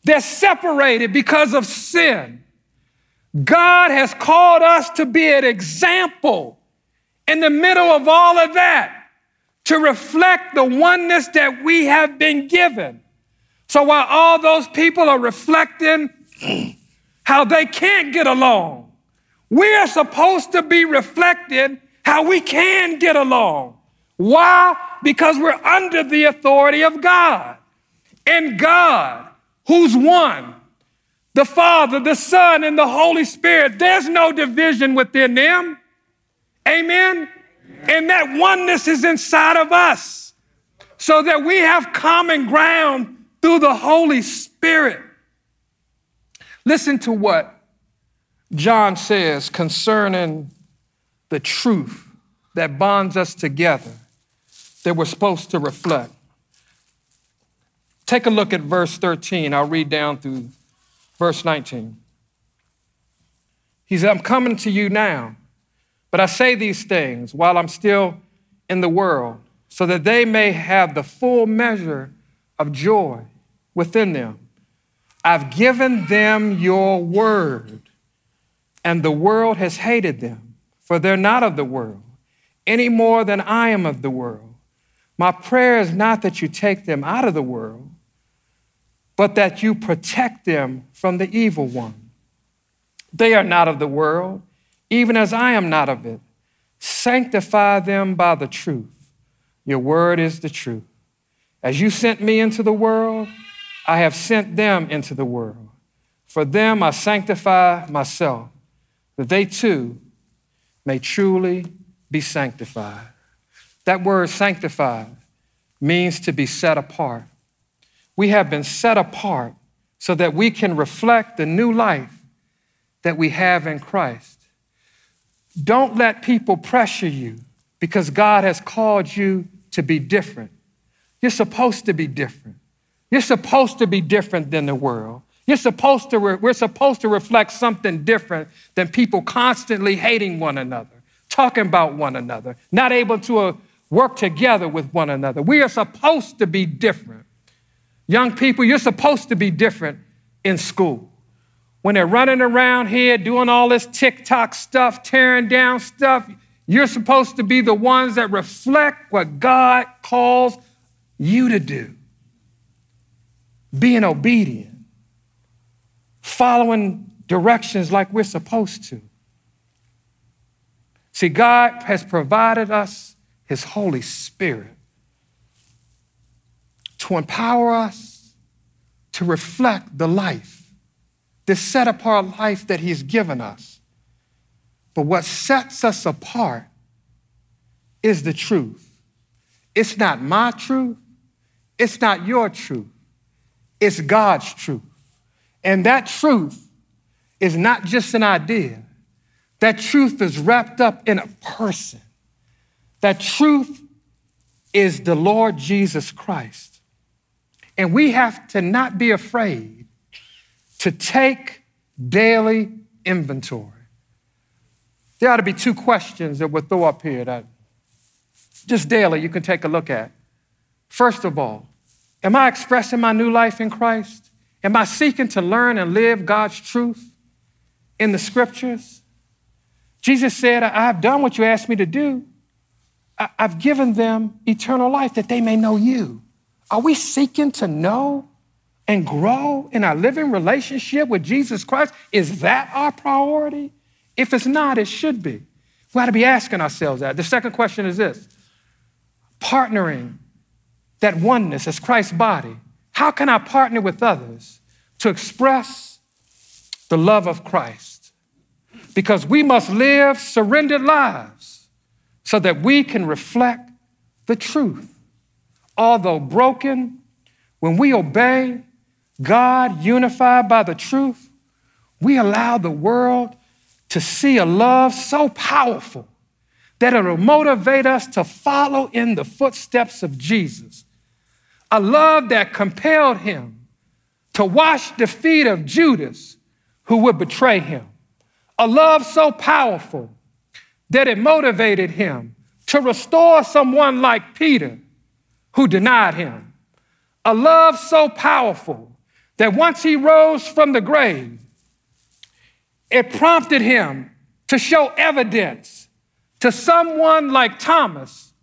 they're 0.03 0.21
separated 0.21 1.11
because 1.11 1.55
of 1.55 1.65
sin. 1.65 2.43
God 3.43 3.89
has 3.89 4.13
called 4.13 4.61
us 4.61 4.91
to 4.91 5.07
be 5.07 5.27
an 5.27 5.43
example 5.43 6.59
in 7.27 7.39
the 7.39 7.49
middle 7.49 7.89
of 7.89 8.07
all 8.07 8.37
of 8.37 8.53
that 8.53 9.07
to 9.63 9.79
reflect 9.79 10.53
the 10.53 10.65
oneness 10.65 11.29
that 11.29 11.63
we 11.63 11.85
have 11.85 12.19
been 12.19 12.47
given. 12.47 13.01
So 13.71 13.83
while 13.83 14.05
all 14.09 14.37
those 14.37 14.67
people 14.67 15.07
are 15.07 15.17
reflecting 15.17 16.09
how 17.23 17.45
they 17.45 17.65
can't 17.65 18.11
get 18.11 18.27
along, 18.27 18.91
we 19.49 19.73
are 19.75 19.87
supposed 19.87 20.51
to 20.51 20.61
be 20.61 20.83
reflecting 20.83 21.79
how 22.03 22.27
we 22.27 22.41
can 22.41 22.99
get 22.99 23.15
along. 23.15 23.77
Why? 24.17 24.75
Because 25.03 25.37
we're 25.39 25.53
under 25.53 26.03
the 26.03 26.25
authority 26.25 26.83
of 26.83 26.99
God. 26.99 27.55
And 28.27 28.59
God, 28.59 29.29
who's 29.65 29.95
one, 29.95 30.53
the 31.33 31.45
Father, 31.45 32.01
the 32.01 32.15
Son, 32.15 32.65
and 32.65 32.77
the 32.77 32.89
Holy 32.89 33.23
Spirit, 33.23 33.79
there's 33.79 34.09
no 34.09 34.33
division 34.33 34.95
within 34.95 35.33
them. 35.33 35.77
Amen? 36.67 37.29
And 37.87 38.09
that 38.09 38.37
oneness 38.37 38.89
is 38.89 39.05
inside 39.05 39.55
of 39.55 39.71
us 39.71 40.33
so 40.97 41.23
that 41.23 41.45
we 41.45 41.59
have 41.59 41.93
common 41.93 42.47
ground 42.47 43.19
through 43.41 43.59
the 43.59 43.75
Holy 43.75 44.21
Spirit. 44.21 44.99
Listen 46.65 46.99
to 46.99 47.11
what 47.11 47.61
John 48.53 48.95
says 48.95 49.49
concerning 49.49 50.51
the 51.29 51.39
truth 51.39 52.07
that 52.55 52.77
bonds 52.77 53.17
us 53.17 53.33
together 53.33 53.91
that 54.83 54.95
we're 54.95 55.05
supposed 55.05 55.51
to 55.51 55.59
reflect. 55.59 56.13
Take 58.05 58.25
a 58.25 58.29
look 58.29 58.51
at 58.51 58.61
verse 58.61 58.97
13. 58.97 59.53
I'll 59.53 59.67
read 59.67 59.89
down 59.89 60.17
through 60.17 60.49
verse 61.17 61.45
19. 61.45 61.97
He 63.85 63.97
said, 63.97 64.09
I'm 64.09 64.19
coming 64.19 64.55
to 64.57 64.69
you 64.69 64.89
now, 64.89 65.35
but 66.11 66.19
I 66.19 66.25
say 66.25 66.55
these 66.55 66.83
things 66.83 67.33
while 67.33 67.57
I'm 67.57 67.67
still 67.67 68.17
in 68.69 68.81
the 68.81 68.89
world, 68.89 69.39
so 69.69 69.85
that 69.85 70.03
they 70.03 70.25
may 70.25 70.51
have 70.51 70.95
the 70.95 71.03
full 71.03 71.45
measure 71.45 72.11
of 72.59 72.71
joy 72.71 73.21
within 73.73 74.13
them. 74.13 74.39
I've 75.23 75.51
given 75.51 76.07
them 76.07 76.59
your 76.59 77.03
word, 77.03 77.81
and 78.83 79.03
the 79.03 79.11
world 79.11 79.57
has 79.57 79.77
hated 79.77 80.19
them, 80.19 80.55
for 80.79 80.99
they're 80.99 81.17
not 81.17 81.43
of 81.43 81.55
the 81.55 81.63
world, 81.63 82.01
any 82.65 82.89
more 82.89 83.23
than 83.23 83.41
I 83.41 83.69
am 83.69 83.85
of 83.85 84.01
the 84.01 84.09
world. 84.09 84.55
My 85.17 85.31
prayer 85.31 85.79
is 85.79 85.93
not 85.93 86.23
that 86.23 86.41
you 86.41 86.47
take 86.47 86.85
them 86.85 87.03
out 87.03 87.25
of 87.25 87.35
the 87.35 87.43
world, 87.43 87.87
but 89.15 89.35
that 89.35 89.61
you 89.61 89.75
protect 89.75 90.45
them 90.45 90.87
from 90.93 91.19
the 91.19 91.29
evil 91.37 91.67
one. 91.67 92.09
They 93.13 93.35
are 93.35 93.43
not 93.43 93.67
of 93.67 93.77
the 93.77 93.87
world, 93.87 94.41
even 94.89 95.15
as 95.15 95.33
I 95.33 95.51
am 95.51 95.69
not 95.69 95.89
of 95.89 96.05
it. 96.05 96.19
Sanctify 96.79 97.81
them 97.81 98.15
by 98.15 98.33
the 98.33 98.47
truth. 98.47 98.87
Your 99.65 99.79
word 99.79 100.19
is 100.19 100.39
the 100.39 100.49
truth. 100.49 100.83
As 101.61 101.79
you 101.79 101.91
sent 101.91 102.21
me 102.21 102.39
into 102.39 102.63
the 102.63 102.73
world, 102.73 103.27
I 103.85 103.97
have 103.99 104.15
sent 104.15 104.55
them 104.55 104.89
into 104.89 105.13
the 105.13 105.25
world. 105.25 105.69
For 106.27 106.45
them 106.45 106.81
I 106.81 106.91
sanctify 106.91 107.87
myself, 107.87 108.49
that 109.17 109.29
they 109.29 109.45
too 109.45 109.99
may 110.85 110.99
truly 110.99 111.65
be 112.09 112.21
sanctified. 112.21 113.07
That 113.85 114.03
word 114.03 114.29
sanctified 114.29 115.15
means 115.79 116.19
to 116.21 116.31
be 116.31 116.45
set 116.45 116.77
apart. 116.77 117.23
We 118.15 118.29
have 118.29 118.49
been 118.49 118.63
set 118.63 118.97
apart 118.97 119.55
so 119.97 120.15
that 120.15 120.33
we 120.33 120.51
can 120.51 120.75
reflect 120.75 121.37
the 121.37 121.45
new 121.45 121.73
life 121.73 122.13
that 123.01 123.17
we 123.17 123.29
have 123.29 123.67
in 123.67 123.79
Christ. 123.79 124.39
Don't 125.61 125.97
let 125.97 126.21
people 126.21 126.55
pressure 126.55 127.07
you 127.07 127.39
because 127.79 128.09
God 128.09 128.43
has 128.43 128.61
called 128.61 129.13
you 129.15 129.47
to 129.71 129.81
be 129.81 129.99
different. 129.99 130.51
You're 131.21 131.31
supposed 131.31 131.85
to 131.85 131.93
be 131.93 132.07
different. 132.07 132.57
You're 133.11 133.21
supposed 133.21 133.77
to 133.79 133.87
be 133.87 133.99
different 133.99 134.49
than 134.49 134.65
the 134.65 134.73
world. 134.73 135.21
You're 135.45 135.57
supposed 135.57 136.09
to 136.11 136.19
re- 136.19 136.35
we're 136.35 136.53
supposed 136.53 137.01
to 137.01 137.09
reflect 137.09 137.51
something 137.51 138.05
different 138.05 138.47
than 138.75 138.87
people 138.87 139.21
constantly 139.21 139.97
hating 139.97 140.39
one 140.39 140.57
another, 140.57 141.03
talking 141.27 141.65
about 141.65 141.95
one 141.95 142.15
another, 142.15 142.55
not 142.71 142.93
able 142.93 143.19
to 143.19 143.37
uh, 143.39 143.53
work 143.89 144.15
together 144.15 144.67
with 144.69 144.89
one 144.93 145.09
another. 145.09 145.41
We 145.41 145.61
are 145.61 145.67
supposed 145.67 146.39
to 146.39 146.47
be 146.47 146.65
different. 146.65 147.25
Young 148.07 148.33
people, 148.33 148.63
you're 148.63 148.79
supposed 148.79 149.27
to 149.29 149.35
be 149.35 149.51
different 149.51 149.99
in 150.45 150.57
school. 150.57 151.11
When 151.81 151.95
they're 151.95 152.07
running 152.07 152.39
around 152.39 152.87
here 152.87 153.17
doing 153.17 153.49
all 153.49 153.67
this 153.67 153.87
TikTok 153.91 154.53
stuff, 154.53 155.03
tearing 155.03 155.49
down 155.49 155.81
stuff, 155.81 156.29
you're 156.65 156.87
supposed 156.87 157.35
to 157.37 157.43
be 157.43 157.59
the 157.59 157.73
ones 157.73 158.15
that 158.15 158.31
reflect 158.31 159.11
what 159.11 159.39
God 159.39 159.87
calls 160.01 160.57
you 161.17 161.49
to 161.49 161.59
do 161.59 161.95
being 163.77 164.03
obedient, 164.03 164.75
following 166.21 167.11
directions 167.27 167.91
like 167.91 168.11
we're 168.11 168.23
supposed 168.23 168.83
to. 168.89 169.01
See, 171.13 171.29
God 171.29 171.83
has 171.83 172.03
provided 172.03 172.71
us 172.71 173.15
His 173.45 173.63
Holy 173.63 174.01
Spirit 174.01 174.75
to 176.99 177.17
empower 177.17 177.73
us 177.73 178.33
to 179.13 179.25
reflect 179.25 179.97
the 179.97 180.07
life, 180.07 180.71
this 181.45 181.59
set 181.59 181.87
apart 181.87 182.37
life 182.39 182.67
that 182.67 182.79
He's 182.79 183.03
given 183.03 183.41
us. 183.41 183.79
But 184.93 185.05
what 185.05 185.23
sets 185.23 185.83
us 185.83 186.05
apart 186.05 186.65
is 188.03 188.23
the 188.23 188.33
truth. 188.33 188.87
It's 189.73 189.97
not 189.97 190.21
my 190.21 190.51
truth, 190.51 190.97
it's 191.77 192.01
not 192.01 192.25
your 192.25 192.49
truth. 192.49 192.90
It's 193.81 193.99
God's 193.99 194.53
truth. 194.53 194.83
And 195.63 195.85
that 195.85 196.05
truth 196.05 196.69
is 197.39 197.57
not 197.57 197.83
just 197.83 198.13
an 198.13 198.23
idea, 198.23 198.83
that 199.59 199.79
truth 199.79 200.21
is 200.21 200.37
wrapped 200.37 200.79
up 200.79 201.07
in 201.07 201.19
a 201.19 201.27
person. 201.41 202.01
That 203.01 203.19
truth 203.19 203.81
is 204.73 205.01
the 205.01 205.15
Lord 205.15 205.57
Jesus 205.57 206.11
Christ. 206.11 206.79
And 207.77 207.93
we 207.93 208.11
have 208.11 208.47
to 208.49 208.61
not 208.61 208.97
be 208.97 209.11
afraid 209.11 209.87
to 210.79 210.91
take 210.91 211.63
daily 212.09 212.71
inventory. 213.05 213.71
There 215.19 215.29
ought 215.29 215.37
to 215.37 215.43
be 215.43 215.53
two 215.53 215.73
questions 215.73 216.39
that 216.39 216.47
we'll 216.47 216.63
throw 216.63 216.83
up 216.83 217.01
here 217.01 217.25
that 217.25 217.45
just 218.65 218.89
daily 218.89 219.21
you 219.21 219.29
can 219.29 219.43
take 219.43 219.63
a 219.63 219.67
look 219.67 219.89
at. 219.89 220.11
First 220.89 221.25
of 221.25 221.37
all, 221.37 221.70
am 222.23 222.35
I 222.35 222.47
expressing 222.47 222.99
my 222.99 223.11
new 223.11 223.31
life 223.31 223.61
in 223.61 223.69
Christ? 223.69 224.29
Am 224.63 224.75
I 224.75 224.85
seeking 224.85 225.27
to 225.29 225.41
learn 225.41 225.77
and 225.77 225.93
live 225.93 226.25
God's 226.25 226.59
truth 226.59 227.13
in 227.99 228.11
the 228.11 228.19
scriptures? 228.19 229.01
Jesus 230.01 230.35
said, 230.35 230.63
I've 230.63 231.01
done 231.01 231.21
what 231.21 231.37
you 231.37 231.43
asked 231.43 231.69
me 231.69 231.75
to 231.77 231.85
do. 231.85 232.25
I've 233.37 233.59
given 233.59 233.93
them 233.93 234.39
eternal 234.45 234.89
life 234.89 235.13
that 235.15 235.29
they 235.29 235.41
may 235.41 235.55
know 235.55 235.75
you. 235.75 236.23
Are 236.71 236.79
we 236.79 236.95
seeking 236.95 237.51
to 237.53 237.67
know 237.67 238.29
and 238.87 239.05
grow 239.05 239.69
in 239.71 239.83
our 239.83 239.95
living 239.95 240.31
relationship 240.31 241.07
with 241.07 241.23
Jesus 241.23 241.63
Christ? 241.63 241.93
Is 242.11 242.41
that 242.41 242.71
our 242.73 242.91
priority? 242.91 243.73
If 244.17 244.33
it's 244.33 244.45
not, 244.45 244.77
it 244.77 244.87
should 244.87 245.21
be. 245.21 245.43
We 245.93 246.01
ought 246.01 246.07
to 246.07 246.11
be 246.11 246.25
asking 246.25 246.61
ourselves 246.61 247.01
that. 247.01 247.17
The 247.17 247.23
second 247.23 247.51
question 247.51 247.85
is 247.85 247.97
this 247.97 248.27
partnering 249.39 250.17
that 251.01 251.17
oneness 251.17 251.67
as 251.67 251.79
Christ's 251.79 252.13
body. 252.13 252.55
How 252.93 253.11
can 253.11 253.29
I 253.29 253.37
partner 253.37 253.81
with 253.81 254.01
others 254.01 254.61
to 254.99 255.09
express 255.09 255.99
the 256.89 256.97
love 256.97 257.27
of 257.27 257.43
Christ? 257.43 258.13
Because 258.95 259.25
we 259.25 259.43
must 259.43 259.69
live 259.69 260.17
surrendered 260.17 260.81
lives 260.81 261.67
so 262.23 262.39
that 262.39 262.61
we 262.61 262.83
can 262.83 263.05
reflect 263.05 263.69
the 264.27 264.35
truth. 264.35 264.93
Although 265.77 266.19
broken, 266.19 266.99
when 267.59 267.77
we 267.77 267.93
obey 267.93 268.61
God, 269.21 269.83
unified 269.83 270.47
by 270.47 270.63
the 270.63 270.75
truth, 270.75 271.29
we 271.99 272.17
allow 272.17 272.57
the 272.57 272.71
world 272.71 273.35
to 273.89 274.01
see 274.01 274.37
a 274.37 274.45
love 274.45 274.93
so 274.93 275.29
powerful 275.29 276.07
that 276.79 276.93
it'll 276.93 277.17
motivate 277.17 277.85
us 277.85 278.07
to 278.07 278.23
follow 278.23 278.89
in 278.91 279.15
the 279.15 279.23
footsteps 279.23 280.01
of 280.01 280.17
Jesus. 280.17 280.85
A 281.71 281.79
love 281.79 282.29
that 282.29 282.53
compelled 282.53 283.17
him 283.17 283.67
to 284.33 284.45
wash 284.45 284.91
the 284.91 285.07
feet 285.07 285.47
of 285.47 285.65
Judas, 285.65 286.37
who 286.83 286.97
would 286.97 287.17
betray 287.17 287.59
him. 287.59 287.87
A 288.59 288.67
love 288.67 289.05
so 289.05 289.31
powerful 289.31 290.09
that 290.89 291.07
it 291.07 291.17
motivated 291.17 291.91
him 291.91 292.35
to 292.67 292.81
restore 292.81 293.43
someone 293.43 294.01
like 294.01 294.35
Peter, 294.35 294.77
who 295.55 295.67
denied 295.67 296.13
him. 296.13 296.53
A 297.25 297.33
love 297.33 297.77
so 297.77 298.09
powerful 298.09 298.91
that 299.37 299.53
once 299.53 299.83
he 299.83 299.95
rose 299.95 300.47
from 300.47 300.73
the 300.73 300.81
grave, 300.81 301.39
it 302.89 303.11
prompted 303.11 303.61
him 303.61 304.11
to 304.47 304.59
show 304.59 304.91
evidence 304.97 305.87
to 306.41 306.51
someone 306.51 307.31
like 307.31 307.57
Thomas 307.57 308.33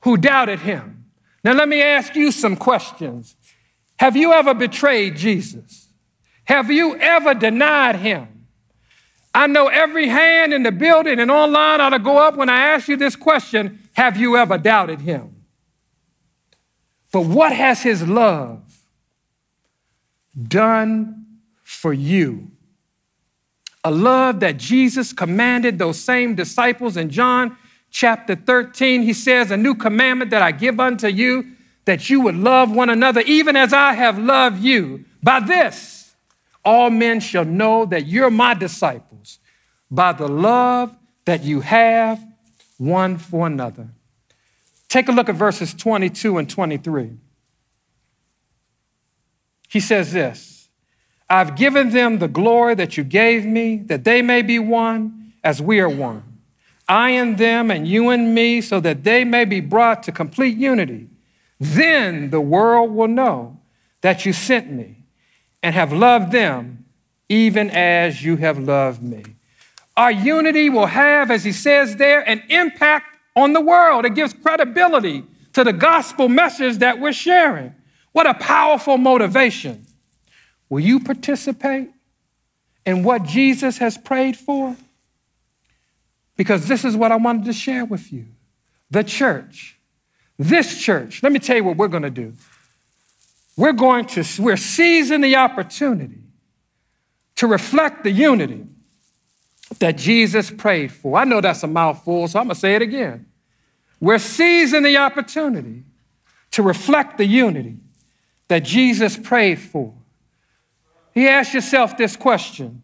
who 0.00 0.16
doubted 0.16 0.58
him. 0.60 0.93
Now, 1.44 1.52
let 1.52 1.68
me 1.68 1.82
ask 1.82 2.16
you 2.16 2.32
some 2.32 2.56
questions. 2.56 3.36
Have 3.98 4.16
you 4.16 4.32
ever 4.32 4.54
betrayed 4.54 5.16
Jesus? 5.16 5.88
Have 6.44 6.70
you 6.70 6.96
ever 6.96 7.34
denied 7.34 7.96
him? 7.96 8.46
I 9.34 9.46
know 9.46 9.68
every 9.68 10.08
hand 10.08 10.52
in 10.52 10.62
the 10.62 10.72
building 10.72 11.20
and 11.20 11.30
online 11.30 11.80
ought 11.80 11.90
to 11.90 11.98
go 11.98 12.18
up 12.18 12.36
when 12.36 12.48
I 12.48 12.68
ask 12.68 12.88
you 12.88 12.96
this 12.96 13.16
question 13.16 13.80
Have 13.92 14.16
you 14.16 14.36
ever 14.36 14.58
doubted 14.58 15.00
him? 15.00 15.44
But 17.12 17.22
what 17.22 17.52
has 17.52 17.82
his 17.82 18.06
love 18.06 18.62
done 20.48 21.26
for 21.62 21.92
you? 21.92 22.50
a 23.84 23.90
love 23.90 24.40
that 24.40 24.56
Jesus 24.56 25.12
commanded 25.12 25.78
those 25.78 26.00
same 26.00 26.34
disciples 26.34 26.96
in 26.96 27.10
John 27.10 27.56
chapter 27.94 28.34
13. 28.34 29.02
He 29.02 29.14
says, 29.14 29.50
A 29.50 29.56
new 29.56 29.74
commandment 29.74 30.32
that 30.32 30.42
I 30.42 30.52
give 30.52 30.78
unto 30.78 31.06
you, 31.06 31.52
that 31.86 32.10
you 32.10 32.20
would 32.20 32.34
love 32.34 32.74
one 32.74 32.90
another, 32.90 33.20
even 33.22 33.56
as 33.56 33.72
I 33.72 33.94
have 33.94 34.18
loved 34.18 34.62
you. 34.62 35.04
By 35.22 35.40
this, 35.40 36.14
all 36.64 36.90
men 36.90 37.20
shall 37.20 37.44
know 37.44 37.86
that 37.86 38.06
you're 38.06 38.30
my 38.30 38.52
disciples, 38.52 39.38
by 39.90 40.12
the 40.12 40.28
love 40.28 40.94
that 41.24 41.44
you 41.44 41.60
have 41.60 42.22
one 42.76 43.16
for 43.16 43.46
another. 43.46 43.88
Take 44.88 45.08
a 45.08 45.12
look 45.12 45.28
at 45.28 45.36
verses 45.36 45.72
22 45.72 46.38
and 46.38 46.50
23. 46.50 47.12
He 49.68 49.80
says 49.80 50.12
this. 50.12 50.68
I've 51.30 51.56
given 51.56 51.90
them 51.90 52.18
the 52.18 52.28
glory 52.28 52.74
that 52.74 52.96
you 52.96 53.04
gave 53.04 53.46
me, 53.46 53.78
that 53.86 54.04
they 54.04 54.20
may 54.20 54.42
be 54.42 54.58
one 54.58 55.32
as 55.42 55.62
we 55.62 55.80
are 55.80 55.88
one. 55.88 56.33
I 56.88 57.10
and 57.10 57.38
them, 57.38 57.70
and 57.70 57.86
you 57.88 58.10
and 58.10 58.34
me, 58.34 58.60
so 58.60 58.80
that 58.80 59.04
they 59.04 59.24
may 59.24 59.44
be 59.44 59.60
brought 59.60 60.02
to 60.04 60.12
complete 60.12 60.56
unity. 60.56 61.08
Then 61.58 62.30
the 62.30 62.40
world 62.40 62.90
will 62.90 63.08
know 63.08 63.60
that 64.02 64.26
you 64.26 64.32
sent 64.32 64.70
me 64.70 65.04
and 65.62 65.74
have 65.74 65.92
loved 65.92 66.30
them 66.30 66.84
even 67.28 67.70
as 67.70 68.22
you 68.22 68.36
have 68.36 68.58
loved 68.58 69.02
me. 69.02 69.24
Our 69.96 70.10
unity 70.10 70.68
will 70.68 70.86
have, 70.86 71.30
as 71.30 71.44
he 71.44 71.52
says 71.52 71.96
there, 71.96 72.28
an 72.28 72.42
impact 72.48 73.16
on 73.34 73.52
the 73.52 73.60
world. 73.60 74.04
It 74.04 74.14
gives 74.14 74.32
credibility 74.34 75.24
to 75.54 75.64
the 75.64 75.72
gospel 75.72 76.28
message 76.28 76.78
that 76.78 77.00
we're 77.00 77.12
sharing. 77.12 77.74
What 78.12 78.26
a 78.26 78.34
powerful 78.34 78.98
motivation. 78.98 79.86
Will 80.68 80.80
you 80.80 81.00
participate 81.00 81.90
in 82.84 83.02
what 83.02 83.22
Jesus 83.22 83.78
has 83.78 83.96
prayed 83.96 84.36
for? 84.36 84.76
Because 86.36 86.66
this 86.66 86.84
is 86.84 86.96
what 86.96 87.12
I 87.12 87.16
wanted 87.16 87.44
to 87.46 87.52
share 87.52 87.84
with 87.84 88.12
you. 88.12 88.26
The 88.90 89.04
church, 89.04 89.78
this 90.38 90.80
church, 90.80 91.22
let 91.22 91.32
me 91.32 91.38
tell 91.38 91.56
you 91.56 91.64
what 91.64 91.76
we're 91.76 91.88
going 91.88 92.02
to 92.02 92.10
do. 92.10 92.34
We're 93.56 93.72
going 93.72 94.06
to, 94.06 94.24
we're 94.40 94.56
seizing 94.56 95.20
the 95.20 95.36
opportunity 95.36 96.22
to 97.36 97.46
reflect 97.46 98.04
the 98.04 98.10
unity 98.10 98.66
that 99.78 99.96
Jesus 99.96 100.50
prayed 100.50 100.92
for. 100.92 101.18
I 101.18 101.24
know 101.24 101.40
that's 101.40 101.62
a 101.62 101.66
mouthful, 101.66 102.28
so 102.28 102.38
I'm 102.38 102.46
going 102.46 102.54
to 102.54 102.60
say 102.60 102.74
it 102.74 102.82
again. 102.82 103.26
We're 104.00 104.18
seizing 104.18 104.82
the 104.82 104.98
opportunity 104.98 105.84
to 106.52 106.62
reflect 106.62 107.18
the 107.18 107.26
unity 107.26 107.78
that 108.48 108.60
Jesus 108.60 109.16
prayed 109.16 109.58
for. 109.58 109.92
He 111.12 111.28
asked 111.28 111.54
yourself 111.54 111.96
this 111.96 112.16
question 112.16 112.83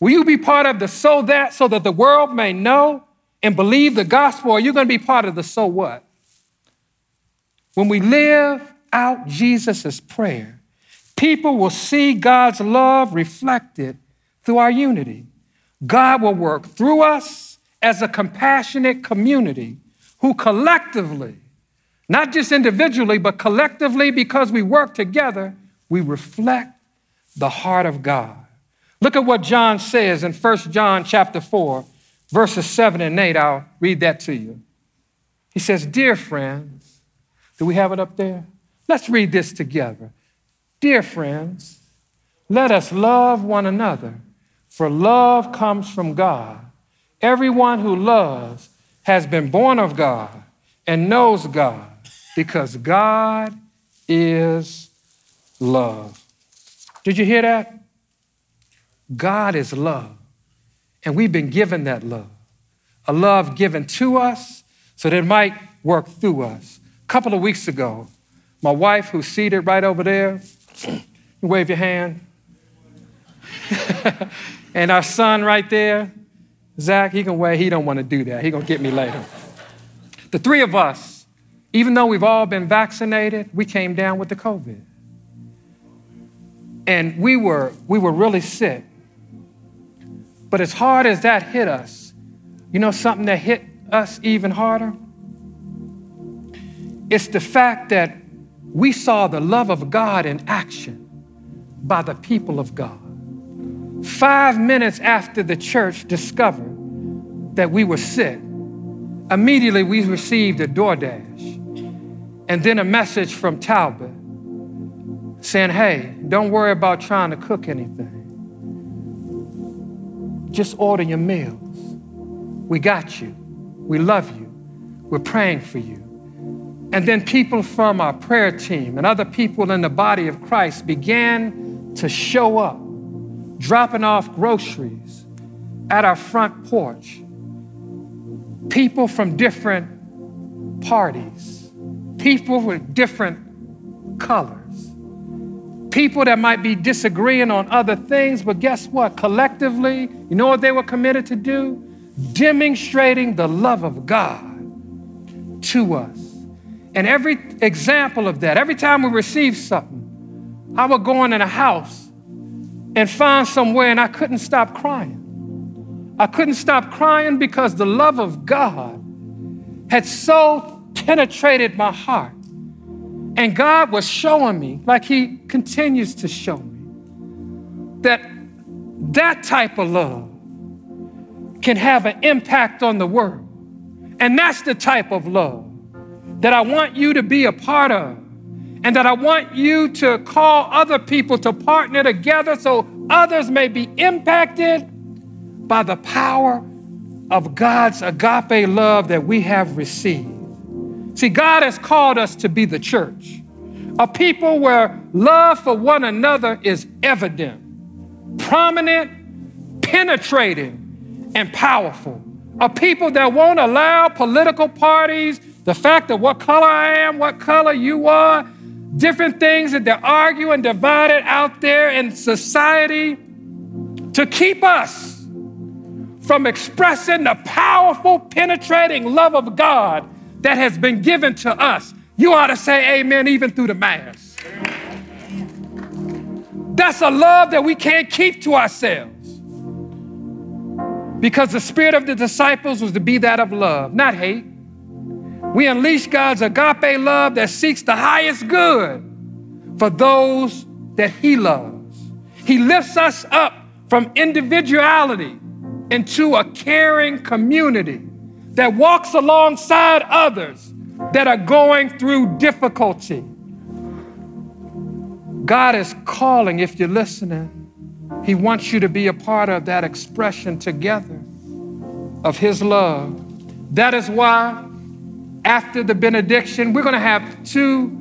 Will 0.00 0.10
you 0.10 0.24
be 0.24 0.36
part 0.36 0.66
of 0.66 0.78
the 0.78 0.88
so 0.88 1.22
that 1.22 1.54
so 1.54 1.68
that 1.68 1.84
the 1.84 1.92
world 1.92 2.34
may 2.34 2.52
know 2.52 3.04
and 3.42 3.56
believe 3.56 3.94
the 3.94 4.04
gospel? 4.04 4.52
Or 4.52 4.56
are 4.58 4.60
you 4.60 4.72
going 4.72 4.86
to 4.86 4.98
be 4.98 5.04
part 5.04 5.24
of 5.24 5.34
the 5.34 5.42
so 5.42 5.66
what? 5.66 6.04
When 7.74 7.88
we 7.88 8.00
live 8.00 8.72
out 8.92 9.26
Jesus' 9.26 10.00
prayer, 10.00 10.60
people 11.16 11.58
will 11.58 11.70
see 11.70 12.14
God's 12.14 12.60
love 12.60 13.14
reflected 13.14 13.98
through 14.42 14.58
our 14.58 14.70
unity. 14.70 15.26
God 15.86 16.22
will 16.22 16.34
work 16.34 16.66
through 16.66 17.02
us 17.02 17.58
as 17.82 18.00
a 18.00 18.08
compassionate 18.08 19.04
community 19.04 19.76
who 20.20 20.34
collectively, 20.34 21.36
not 22.08 22.32
just 22.32 22.52
individually, 22.52 23.18
but 23.18 23.38
collectively, 23.38 24.10
because 24.10 24.50
we 24.50 24.62
work 24.62 24.94
together, 24.94 25.54
we 25.88 26.00
reflect 26.00 26.78
the 27.36 27.50
heart 27.50 27.84
of 27.84 28.02
God. 28.02 28.45
Look 29.00 29.16
at 29.16 29.24
what 29.24 29.42
John 29.42 29.78
says 29.78 30.24
in 30.24 30.32
1 30.32 30.56
John 30.70 31.04
chapter 31.04 31.40
4, 31.40 31.84
verses 32.30 32.66
7 32.66 33.00
and 33.00 33.18
8. 33.18 33.36
I'll 33.36 33.64
read 33.80 34.00
that 34.00 34.20
to 34.20 34.32
you. 34.32 34.62
He 35.52 35.60
says, 35.60 35.86
Dear 35.86 36.16
friends, 36.16 37.00
do 37.58 37.66
we 37.66 37.74
have 37.74 37.92
it 37.92 38.00
up 38.00 38.16
there? 38.16 38.46
Let's 38.88 39.08
read 39.08 39.32
this 39.32 39.52
together. 39.52 40.12
Dear 40.80 41.02
friends, 41.02 41.80
let 42.48 42.70
us 42.70 42.92
love 42.92 43.42
one 43.42 43.66
another, 43.66 44.14
for 44.68 44.88
love 44.88 45.52
comes 45.52 45.90
from 45.90 46.14
God. 46.14 46.60
Everyone 47.20 47.80
who 47.80 47.96
loves 47.96 48.68
has 49.02 49.26
been 49.26 49.50
born 49.50 49.78
of 49.78 49.96
God 49.96 50.42
and 50.86 51.08
knows 51.08 51.46
God, 51.46 51.90
because 52.36 52.76
God 52.76 53.58
is 54.06 54.90
love. 55.58 56.22
Did 57.02 57.18
you 57.18 57.24
hear 57.24 57.42
that? 57.42 57.72
God 59.14 59.54
is 59.54 59.72
love. 59.72 60.16
And 61.04 61.14
we've 61.14 61.30
been 61.30 61.50
given 61.50 61.84
that 61.84 62.02
love. 62.02 62.30
A 63.06 63.12
love 63.12 63.54
given 63.54 63.86
to 63.86 64.16
us 64.16 64.64
so 64.96 65.10
that 65.10 65.16
it 65.16 65.24
might 65.24 65.54
work 65.84 66.08
through 66.08 66.42
us. 66.42 66.80
A 67.04 67.06
couple 67.06 67.34
of 67.34 67.40
weeks 67.40 67.68
ago, 67.68 68.08
my 68.62 68.72
wife, 68.72 69.10
who's 69.10 69.28
seated 69.28 69.60
right 69.60 69.84
over 69.84 70.02
there, 70.02 70.40
Wave 71.40 71.68
your 71.68 71.78
hand. 71.78 72.20
and 74.74 74.90
our 74.90 75.02
son 75.02 75.44
right 75.44 75.68
there, 75.68 76.12
Zach, 76.80 77.12
he 77.12 77.22
can 77.22 77.38
wave. 77.38 77.58
He 77.58 77.68
don't 77.68 77.84
want 77.84 77.98
to 77.98 78.02
do 78.02 78.24
that. 78.24 78.42
He 78.42 78.50
gonna 78.50 78.64
get 78.64 78.80
me 78.80 78.90
later. 78.90 79.22
The 80.30 80.38
three 80.38 80.62
of 80.62 80.74
us, 80.74 81.26
even 81.72 81.94
though 81.94 82.06
we've 82.06 82.22
all 82.22 82.46
been 82.46 82.66
vaccinated, 82.66 83.50
we 83.54 83.64
came 83.64 83.94
down 83.94 84.18
with 84.18 84.28
the 84.28 84.36
COVID. 84.36 84.80
And 86.86 87.18
we 87.18 87.36
were, 87.36 87.72
we 87.88 87.98
were 87.98 88.12
really 88.12 88.40
sick. 88.40 88.84
But 90.48 90.60
as 90.60 90.72
hard 90.72 91.06
as 91.06 91.22
that 91.22 91.42
hit 91.42 91.68
us, 91.68 92.14
you 92.72 92.78
know 92.78 92.90
something 92.90 93.26
that 93.26 93.38
hit 93.38 93.62
us 93.90 94.20
even 94.22 94.50
harder? 94.50 94.94
It's 97.10 97.28
the 97.28 97.40
fact 97.40 97.90
that 97.90 98.16
we 98.72 98.92
saw 98.92 99.28
the 99.28 99.40
love 99.40 99.70
of 99.70 99.90
God 99.90 100.26
in 100.26 100.42
action 100.48 101.08
by 101.82 102.02
the 102.02 102.14
people 102.14 102.58
of 102.58 102.74
God. 102.74 103.00
Five 104.04 104.58
minutes 104.58 104.98
after 105.00 105.42
the 105.42 105.56
church 105.56 106.06
discovered 106.06 107.56
that 107.56 107.70
we 107.70 107.84
were 107.84 107.96
sick, 107.96 108.38
immediately 109.30 109.82
we 109.82 110.04
received 110.04 110.60
a 110.60 110.68
DoorDash 110.68 112.44
and 112.48 112.62
then 112.62 112.78
a 112.78 112.84
message 112.84 113.34
from 113.34 113.58
Talbot 113.58 114.10
saying, 115.40 115.70
Hey, 115.70 116.14
don't 116.28 116.50
worry 116.50 116.72
about 116.72 117.00
trying 117.00 117.30
to 117.30 117.36
cook 117.36 117.68
anything. 117.68 118.15
Just 120.56 120.74
order 120.78 121.02
your 121.02 121.18
meals. 121.18 121.60
We 122.66 122.78
got 122.78 123.20
you. 123.20 123.36
We 123.38 123.98
love 123.98 124.34
you. 124.38 124.46
We're 125.02 125.18
praying 125.18 125.60
for 125.60 125.76
you. 125.76 125.96
And 126.94 127.06
then 127.06 127.26
people 127.26 127.62
from 127.62 128.00
our 128.00 128.14
prayer 128.14 128.50
team 128.50 128.96
and 128.96 129.06
other 129.06 129.26
people 129.26 129.70
in 129.70 129.82
the 129.82 129.90
body 129.90 130.28
of 130.28 130.40
Christ 130.40 130.86
began 130.86 131.92
to 131.96 132.08
show 132.08 132.56
up, 132.56 132.78
dropping 133.58 134.02
off 134.02 134.34
groceries 134.34 135.26
at 135.90 136.06
our 136.06 136.16
front 136.16 136.70
porch. 136.70 137.20
People 138.70 139.08
from 139.08 139.36
different 139.36 140.80
parties, 140.80 141.70
people 142.16 142.62
with 142.62 142.94
different 142.94 144.18
colors 144.18 144.65
people 145.96 146.26
that 146.26 146.38
might 146.38 146.62
be 146.62 146.74
disagreeing 146.74 147.50
on 147.50 147.66
other 147.70 147.96
things, 147.96 148.42
but 148.42 148.60
guess 148.60 148.86
what? 148.86 149.16
Collectively, 149.16 150.02
you 150.28 150.36
know 150.36 150.46
what 150.46 150.60
they 150.60 150.70
were 150.70 150.82
committed 150.82 151.24
to 151.24 151.34
do? 151.34 151.82
Demonstrating 152.34 153.34
the 153.34 153.48
love 153.48 153.82
of 153.82 154.04
God 154.04 154.42
to 155.62 155.94
us. 155.94 156.18
And 156.94 157.06
every 157.06 157.38
example 157.62 158.28
of 158.28 158.40
that, 158.40 158.58
every 158.58 158.74
time 158.74 159.04
we 159.04 159.08
receive 159.08 159.56
something, 159.56 160.74
I 160.76 160.84
would 160.84 161.02
go 161.02 161.24
in 161.24 161.32
a 161.32 161.46
house 161.46 162.08
and 162.94 163.08
find 163.08 163.48
somewhere 163.48 163.88
and 163.88 163.98
I 163.98 164.08
couldn't 164.08 164.40
stop 164.40 164.74
crying. 164.74 166.14
I 166.18 166.26
couldn't 166.26 166.56
stop 166.56 166.90
crying 166.90 167.38
because 167.38 167.74
the 167.74 167.86
love 167.86 168.18
of 168.20 168.44
God 168.44 169.02
had 169.88 170.04
so 170.04 170.84
penetrated 170.94 171.78
my 171.78 171.90
heart 171.90 172.35
and 173.36 173.54
God 173.54 173.92
was 173.92 174.08
showing 174.08 174.58
me, 174.58 174.80
like 174.86 175.04
He 175.04 175.38
continues 175.48 176.14
to 176.16 176.28
show 176.28 176.56
me, 176.56 178.02
that 178.02 178.20
that 179.12 179.42
type 179.42 179.78
of 179.78 179.90
love 179.90 180.30
can 181.62 181.76
have 181.76 182.06
an 182.06 182.22
impact 182.22 182.82
on 182.82 182.98
the 182.98 183.06
world. 183.06 183.46
And 184.20 184.38
that's 184.38 184.62
the 184.62 184.74
type 184.74 185.12
of 185.12 185.26
love 185.26 185.64
that 186.40 186.52
I 186.52 186.60
want 186.62 186.96
you 186.96 187.12
to 187.14 187.22
be 187.22 187.44
a 187.44 187.52
part 187.52 187.90
of. 187.90 188.18
And 188.84 188.94
that 188.94 189.06
I 189.06 189.14
want 189.14 189.54
you 189.54 189.88
to 189.94 190.18
call 190.20 190.68
other 190.70 190.98
people 190.98 191.38
to 191.38 191.52
partner 191.52 192.04
together 192.04 192.54
so 192.54 192.86
others 193.10 193.50
may 193.50 193.66
be 193.66 193.90
impacted 193.96 194.86
by 195.66 195.82
the 195.82 195.96
power 195.96 196.64
of 197.30 197.54
God's 197.54 198.02
agape 198.02 198.68
love 198.68 199.08
that 199.08 199.26
we 199.26 199.40
have 199.40 199.76
received. 199.76 200.35
See, 201.16 201.30
God 201.30 201.62
has 201.62 201.78
called 201.78 202.18
us 202.18 202.36
to 202.36 202.48
be 202.50 202.66
the 202.66 202.78
church, 202.78 203.40
a 203.98 204.06
people 204.06 204.60
where 204.60 205.02
love 205.14 205.58
for 205.60 205.74
one 205.74 206.04
another 206.04 206.60
is 206.62 206.86
evident, 207.02 208.38
prominent, 208.38 209.80
penetrating, 209.80 211.32
and 211.34 211.50
powerful. 211.54 212.22
A 212.60 212.68
people 212.68 213.10
that 213.12 213.32
won't 213.32 213.58
allow 213.58 214.10
political 214.10 214.68
parties, 214.68 215.40
the 215.64 215.74
fact 215.74 216.10
of 216.10 216.20
what 216.20 216.38
color 216.38 216.66
I 216.66 216.98
am, 216.98 217.18
what 217.18 217.40
color 217.40 217.72
you 217.72 218.08
are, 218.08 218.46
different 218.98 219.40
things 219.40 219.72
that 219.72 219.86
they're 219.86 220.04
arguing, 220.04 220.60
divided 220.60 221.22
out 221.24 221.62
there 221.62 221.88
in 221.88 222.14
society 222.14 223.16
to 224.12 224.26
keep 224.26 224.62
us 224.62 225.26
from 226.20 226.46
expressing 226.46 227.24
the 227.24 227.38
powerful, 227.46 228.18
penetrating 228.20 229.14
love 229.14 229.34
of 229.34 229.56
God 229.56 230.06
that 230.40 230.56
has 230.58 230.78
been 230.78 231.02
given 231.02 231.34
to 231.36 231.50
us, 231.50 231.94
you 232.16 232.32
ought 232.32 232.48
to 232.48 232.56
say 232.56 233.00
amen 233.00 233.28
even 233.28 233.50
through 233.50 233.68
the 233.68 233.74
Mass. 233.74 234.36
That's 236.76 237.00
a 237.00 237.10
love 237.10 237.50
that 237.52 237.64
we 237.64 237.74
can't 237.74 238.10
keep 238.10 238.42
to 238.42 238.54
ourselves. 238.54 239.40
Because 241.20 241.52
the 241.52 241.60
spirit 241.60 241.94
of 241.94 242.06
the 242.06 242.14
disciples 242.14 242.82
was 242.82 242.92
to 242.92 243.00
be 243.00 243.18
that 243.18 243.40
of 243.40 243.52
love, 243.52 243.94
not 243.94 244.14
hate. 244.14 244.44
We 245.54 245.66
unleash 245.66 246.06
God's 246.08 246.42
agape 246.42 247.00
love 247.00 247.34
that 247.36 247.48
seeks 247.48 247.82
the 247.82 247.96
highest 247.96 248.46
good 248.46 249.02
for 249.78 249.88
those 249.88 250.66
that 250.96 251.10
He 251.10 251.36
loves. 251.36 251.98
He 252.34 252.58
lifts 252.58 252.96
us 252.96 253.24
up 253.30 253.54
from 253.88 254.12
individuality 254.14 255.38
into 255.90 256.34
a 256.34 256.44
caring 256.44 257.22
community 257.22 258.05
that 258.56 258.74
walks 258.74 259.14
alongside 259.14 260.02
others 260.02 260.72
that 261.12 261.28
are 261.28 261.36
going 261.36 261.90
through 261.98 262.38
difficulty. 262.38 263.22
God 265.44 265.74
is 265.74 265.94
calling, 266.06 266.58
if 266.58 266.78
you're 266.78 266.88
listening, 266.88 267.70
He 268.24 268.34
wants 268.34 268.72
you 268.72 268.80
to 268.80 268.88
be 268.88 269.06
a 269.06 269.12
part 269.12 269.48
of 269.48 269.66
that 269.66 269.84
expression 269.84 270.58
together 270.58 271.20
of 272.24 272.38
His 272.38 272.62
love. 272.62 273.22
That 273.74 273.92
is 273.94 274.08
why, 274.08 274.66
after 275.44 275.84
the 275.84 275.94
benediction, 275.94 276.72
we're 276.72 276.82
going 276.82 276.94
to 276.94 276.98
have 276.98 277.44
two, 277.44 277.94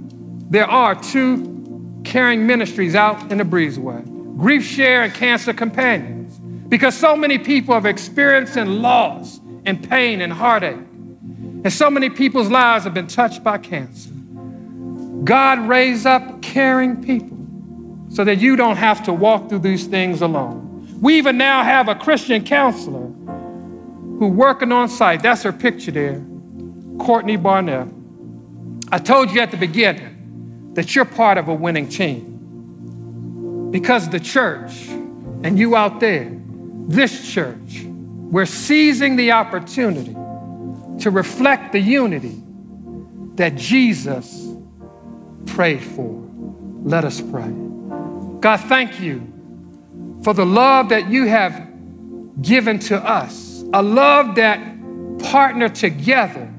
there 0.50 0.68
are 0.68 0.96
two 0.96 2.02
caring 2.06 2.48
ministries 2.48 2.96
out 2.96 3.32
in 3.32 3.39
the 3.39 3.44
breezeway 3.44 4.12
grief 4.38 4.65
share 4.65 5.04
and 5.04 5.13
cancer 5.13 5.54
companions 5.54 6.38
because 6.68 6.96
so 6.96 7.15
many 7.15 7.38
people 7.38 7.74
have 7.74 7.86
experienced 7.86 8.58
loss 8.82 9.39
and 9.65 9.88
pain 9.88 10.21
and 10.21 10.32
heartache. 10.32 10.75
And 10.75 11.73
so 11.73 11.89
many 11.89 12.10
people's 12.10 12.49
lives 12.49 12.84
have 12.84 12.93
been 12.93 13.08
touched 13.08 13.43
by 13.43 13.58
cancer. 13.58 14.12
God 15.23 15.60
raised 15.67 16.06
up 16.06 16.41
caring 16.41 17.04
people 17.04 17.36
so 18.10 18.23
that 18.23 18.38
you 18.38 18.56
don't 18.56 18.78
have 18.78 19.04
to 19.04 19.13
walk 19.13 19.49
through 19.49 19.60
these 19.60 19.88
things 19.88 20.21
alone. 20.21 20.97
We 21.01 21.17
even 21.17 21.38
now 21.38 21.63
have 21.63 21.88
a 21.88 21.95
Christian 21.95 22.43
counselor 22.43 23.08
who 24.19 24.28
working 24.28 24.71
on 24.71 24.88
site. 24.88 25.23
That's 25.23 25.43
her 25.43 25.51
picture 25.51 25.91
there, 25.91 26.23
Courtney 26.99 27.36
Barnett. 27.36 27.88
I 28.91 28.99
told 28.99 29.32
you 29.32 29.41
at 29.41 29.51
the 29.51 29.58
beginning 29.58 30.73
that 30.75 30.95
you're 30.95 31.06
part 31.06 31.38
of 31.38 31.47
a 31.47 31.54
winning 31.54 31.89
team 31.89 33.69
because 33.71 34.08
the 34.10 34.19
church 34.19 34.88
and 35.43 35.58
you 35.58 35.75
out 35.75 35.99
there, 35.99 36.32
this 36.88 37.28
church, 37.34 37.86
we're 38.31 38.45
seizing 38.45 39.15
the 39.15 39.31
opportunity 39.31 40.13
to 40.99 41.11
reflect 41.11 41.71
the 41.71 41.79
unity 41.79 42.41
that 43.36 43.55
Jesus 43.55 44.47
prayed 45.45 45.84
for. 45.84 46.23
Let 46.84 47.05
us 47.05 47.21
pray. 47.21 47.51
God, 48.39 48.57
thank 48.61 48.99
you 48.99 49.32
for 50.23 50.34
the 50.34 50.45
love 50.45 50.89
that 50.89 51.09
you 51.09 51.28
have 51.28 51.69
given 52.41 52.80
to 52.80 52.97
us, 52.97 53.63
a 53.73 53.82
love 53.82 54.36
that 54.36 54.59
partnered 55.19 55.76
together 55.76 56.51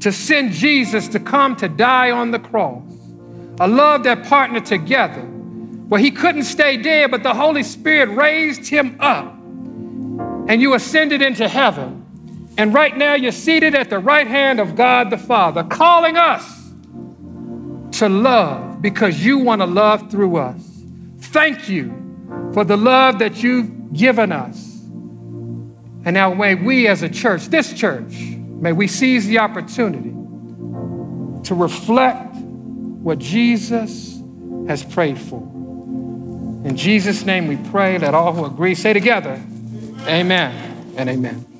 to 0.00 0.12
send 0.12 0.52
Jesus 0.52 1.08
to 1.08 1.20
come 1.20 1.56
to 1.56 1.68
die 1.68 2.10
on 2.10 2.30
the 2.30 2.38
cross, 2.38 2.82
a 3.60 3.68
love 3.68 4.04
that 4.04 4.24
partnered 4.26 4.66
together 4.66 5.22
where 5.88 6.00
he 6.00 6.10
couldn't 6.10 6.44
stay 6.44 6.76
dead, 6.76 7.10
but 7.10 7.22
the 7.22 7.32
Holy 7.32 7.62
Spirit 7.62 8.08
raised 8.10 8.68
him 8.68 8.96
up 8.98 9.35
and 10.48 10.60
you 10.60 10.74
ascended 10.74 11.22
into 11.22 11.48
heaven. 11.48 12.02
And 12.58 12.72
right 12.72 12.96
now 12.96 13.14
you're 13.14 13.32
seated 13.32 13.74
at 13.74 13.90
the 13.90 13.98
right 13.98 14.26
hand 14.26 14.60
of 14.60 14.76
God 14.76 15.10
the 15.10 15.18
Father, 15.18 15.64
calling 15.64 16.16
us 16.16 16.72
to 17.98 18.08
love 18.08 18.80
because 18.80 19.24
you 19.24 19.38
want 19.38 19.60
to 19.60 19.66
love 19.66 20.10
through 20.10 20.36
us. 20.36 20.62
Thank 21.18 21.68
you 21.68 22.50
for 22.52 22.64
the 22.64 22.76
love 22.76 23.18
that 23.18 23.42
you've 23.42 23.92
given 23.92 24.32
us. 24.32 24.74
And 26.04 26.14
now 26.14 26.32
may 26.34 26.54
we 26.54 26.86
as 26.88 27.02
a 27.02 27.08
church, 27.08 27.46
this 27.46 27.72
church, 27.72 28.12
may 28.16 28.72
we 28.72 28.86
seize 28.86 29.26
the 29.26 29.38
opportunity 29.38 30.10
to 31.48 31.54
reflect 31.54 32.34
what 32.36 33.18
Jesus 33.18 34.20
has 34.68 34.84
prayed 34.84 35.18
for. 35.18 35.40
In 36.64 36.76
Jesus' 36.76 37.24
name 37.24 37.46
we 37.46 37.56
pray. 37.70 37.98
Let 37.98 38.14
all 38.14 38.32
who 38.32 38.44
agree 38.44 38.74
say 38.74 38.92
together, 38.92 39.40
Amen 40.08 40.94
and 40.96 41.08
amen. 41.10 41.55